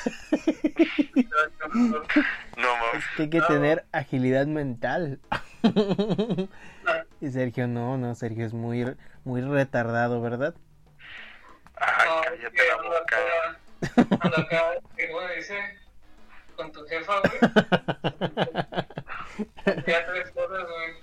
no 2.57 2.77
mames. 2.77 3.03
Que 3.15 3.23
hay 3.23 3.29
que 3.29 3.41
tener 3.41 3.85
agilidad 3.91 4.45
mental. 4.45 5.19
y 7.21 7.31
Sergio 7.31 7.67
no, 7.67 7.97
no, 7.97 8.13
Sergio 8.15 8.45
es 8.45 8.53
muy, 8.53 8.95
muy 9.23 9.41
retardado, 9.41 10.21
¿verdad? 10.21 10.53
Ay, 11.75 12.07
No, 12.09 12.21
cállate 12.21 12.51
que 12.51 12.67
la 12.67 12.75
boca. 12.75 12.97
acá- 12.99 13.57
Ando 14.21 14.37
acá, 14.37 14.63
que 14.97 15.07
güey, 15.11 15.35
dice, 15.37 15.57
con 16.55 16.71
tu 16.71 16.85
jefa, 16.87 17.19
güey. 17.21 17.39
Ya 19.87 20.05
tres 20.05 20.29
cosas, 20.31 20.63
güey. 20.63 20.93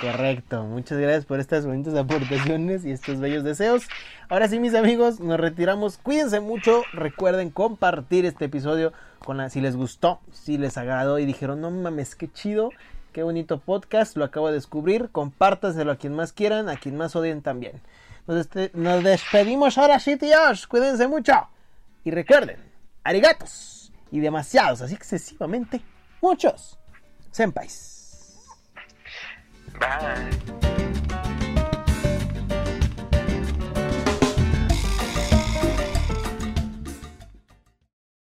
Correcto, 0.00 0.64
muchas 0.64 0.98
gracias 0.98 1.24
por 1.24 1.40
estas 1.40 1.64
bonitas 1.64 1.94
aportaciones 1.94 2.84
y 2.84 2.90
estos 2.90 3.18
bellos 3.18 3.44
deseos. 3.44 3.84
Ahora 4.28 4.46
sí, 4.46 4.58
mis 4.60 4.74
amigos, 4.74 5.20
nos 5.20 5.40
retiramos. 5.40 5.96
Cuídense 5.96 6.40
mucho. 6.40 6.82
Recuerden 6.92 7.48
compartir 7.48 8.26
este 8.26 8.44
episodio 8.44 8.92
con 9.24 9.48
si 9.48 9.62
les 9.62 9.74
gustó, 9.74 10.20
si 10.32 10.58
les 10.58 10.76
agradó 10.76 11.18
y 11.18 11.24
dijeron, 11.24 11.62
no 11.62 11.70
mames, 11.70 12.14
qué 12.14 12.30
chido, 12.30 12.70
qué 13.12 13.22
bonito 13.22 13.58
podcast, 13.58 14.18
lo 14.18 14.24
acabo 14.26 14.48
de 14.48 14.54
descubrir. 14.54 15.08
Compártaselo 15.12 15.92
a 15.92 15.96
quien 15.96 16.14
más 16.14 16.34
quieran, 16.34 16.68
a 16.68 16.76
quien 16.76 16.96
más 16.98 17.16
odien 17.16 17.40
también. 17.40 17.80
Nos, 18.26 18.36
este- 18.38 18.70
nos 18.74 19.02
despedimos 19.02 19.78
ahora 19.78 19.98
sí, 19.98 20.16
tíos. 20.16 20.66
Cuídense 20.66 21.08
mucho. 21.08 21.32
Y 22.04 22.10
recuerden, 22.10 22.58
arigatos 23.02 23.92
y 24.10 24.20
demasiados, 24.20 24.82
así 24.82 24.94
excesivamente 24.94 25.80
muchos 26.20 26.78
senpais. 27.30 27.95
Bye. 29.78 30.85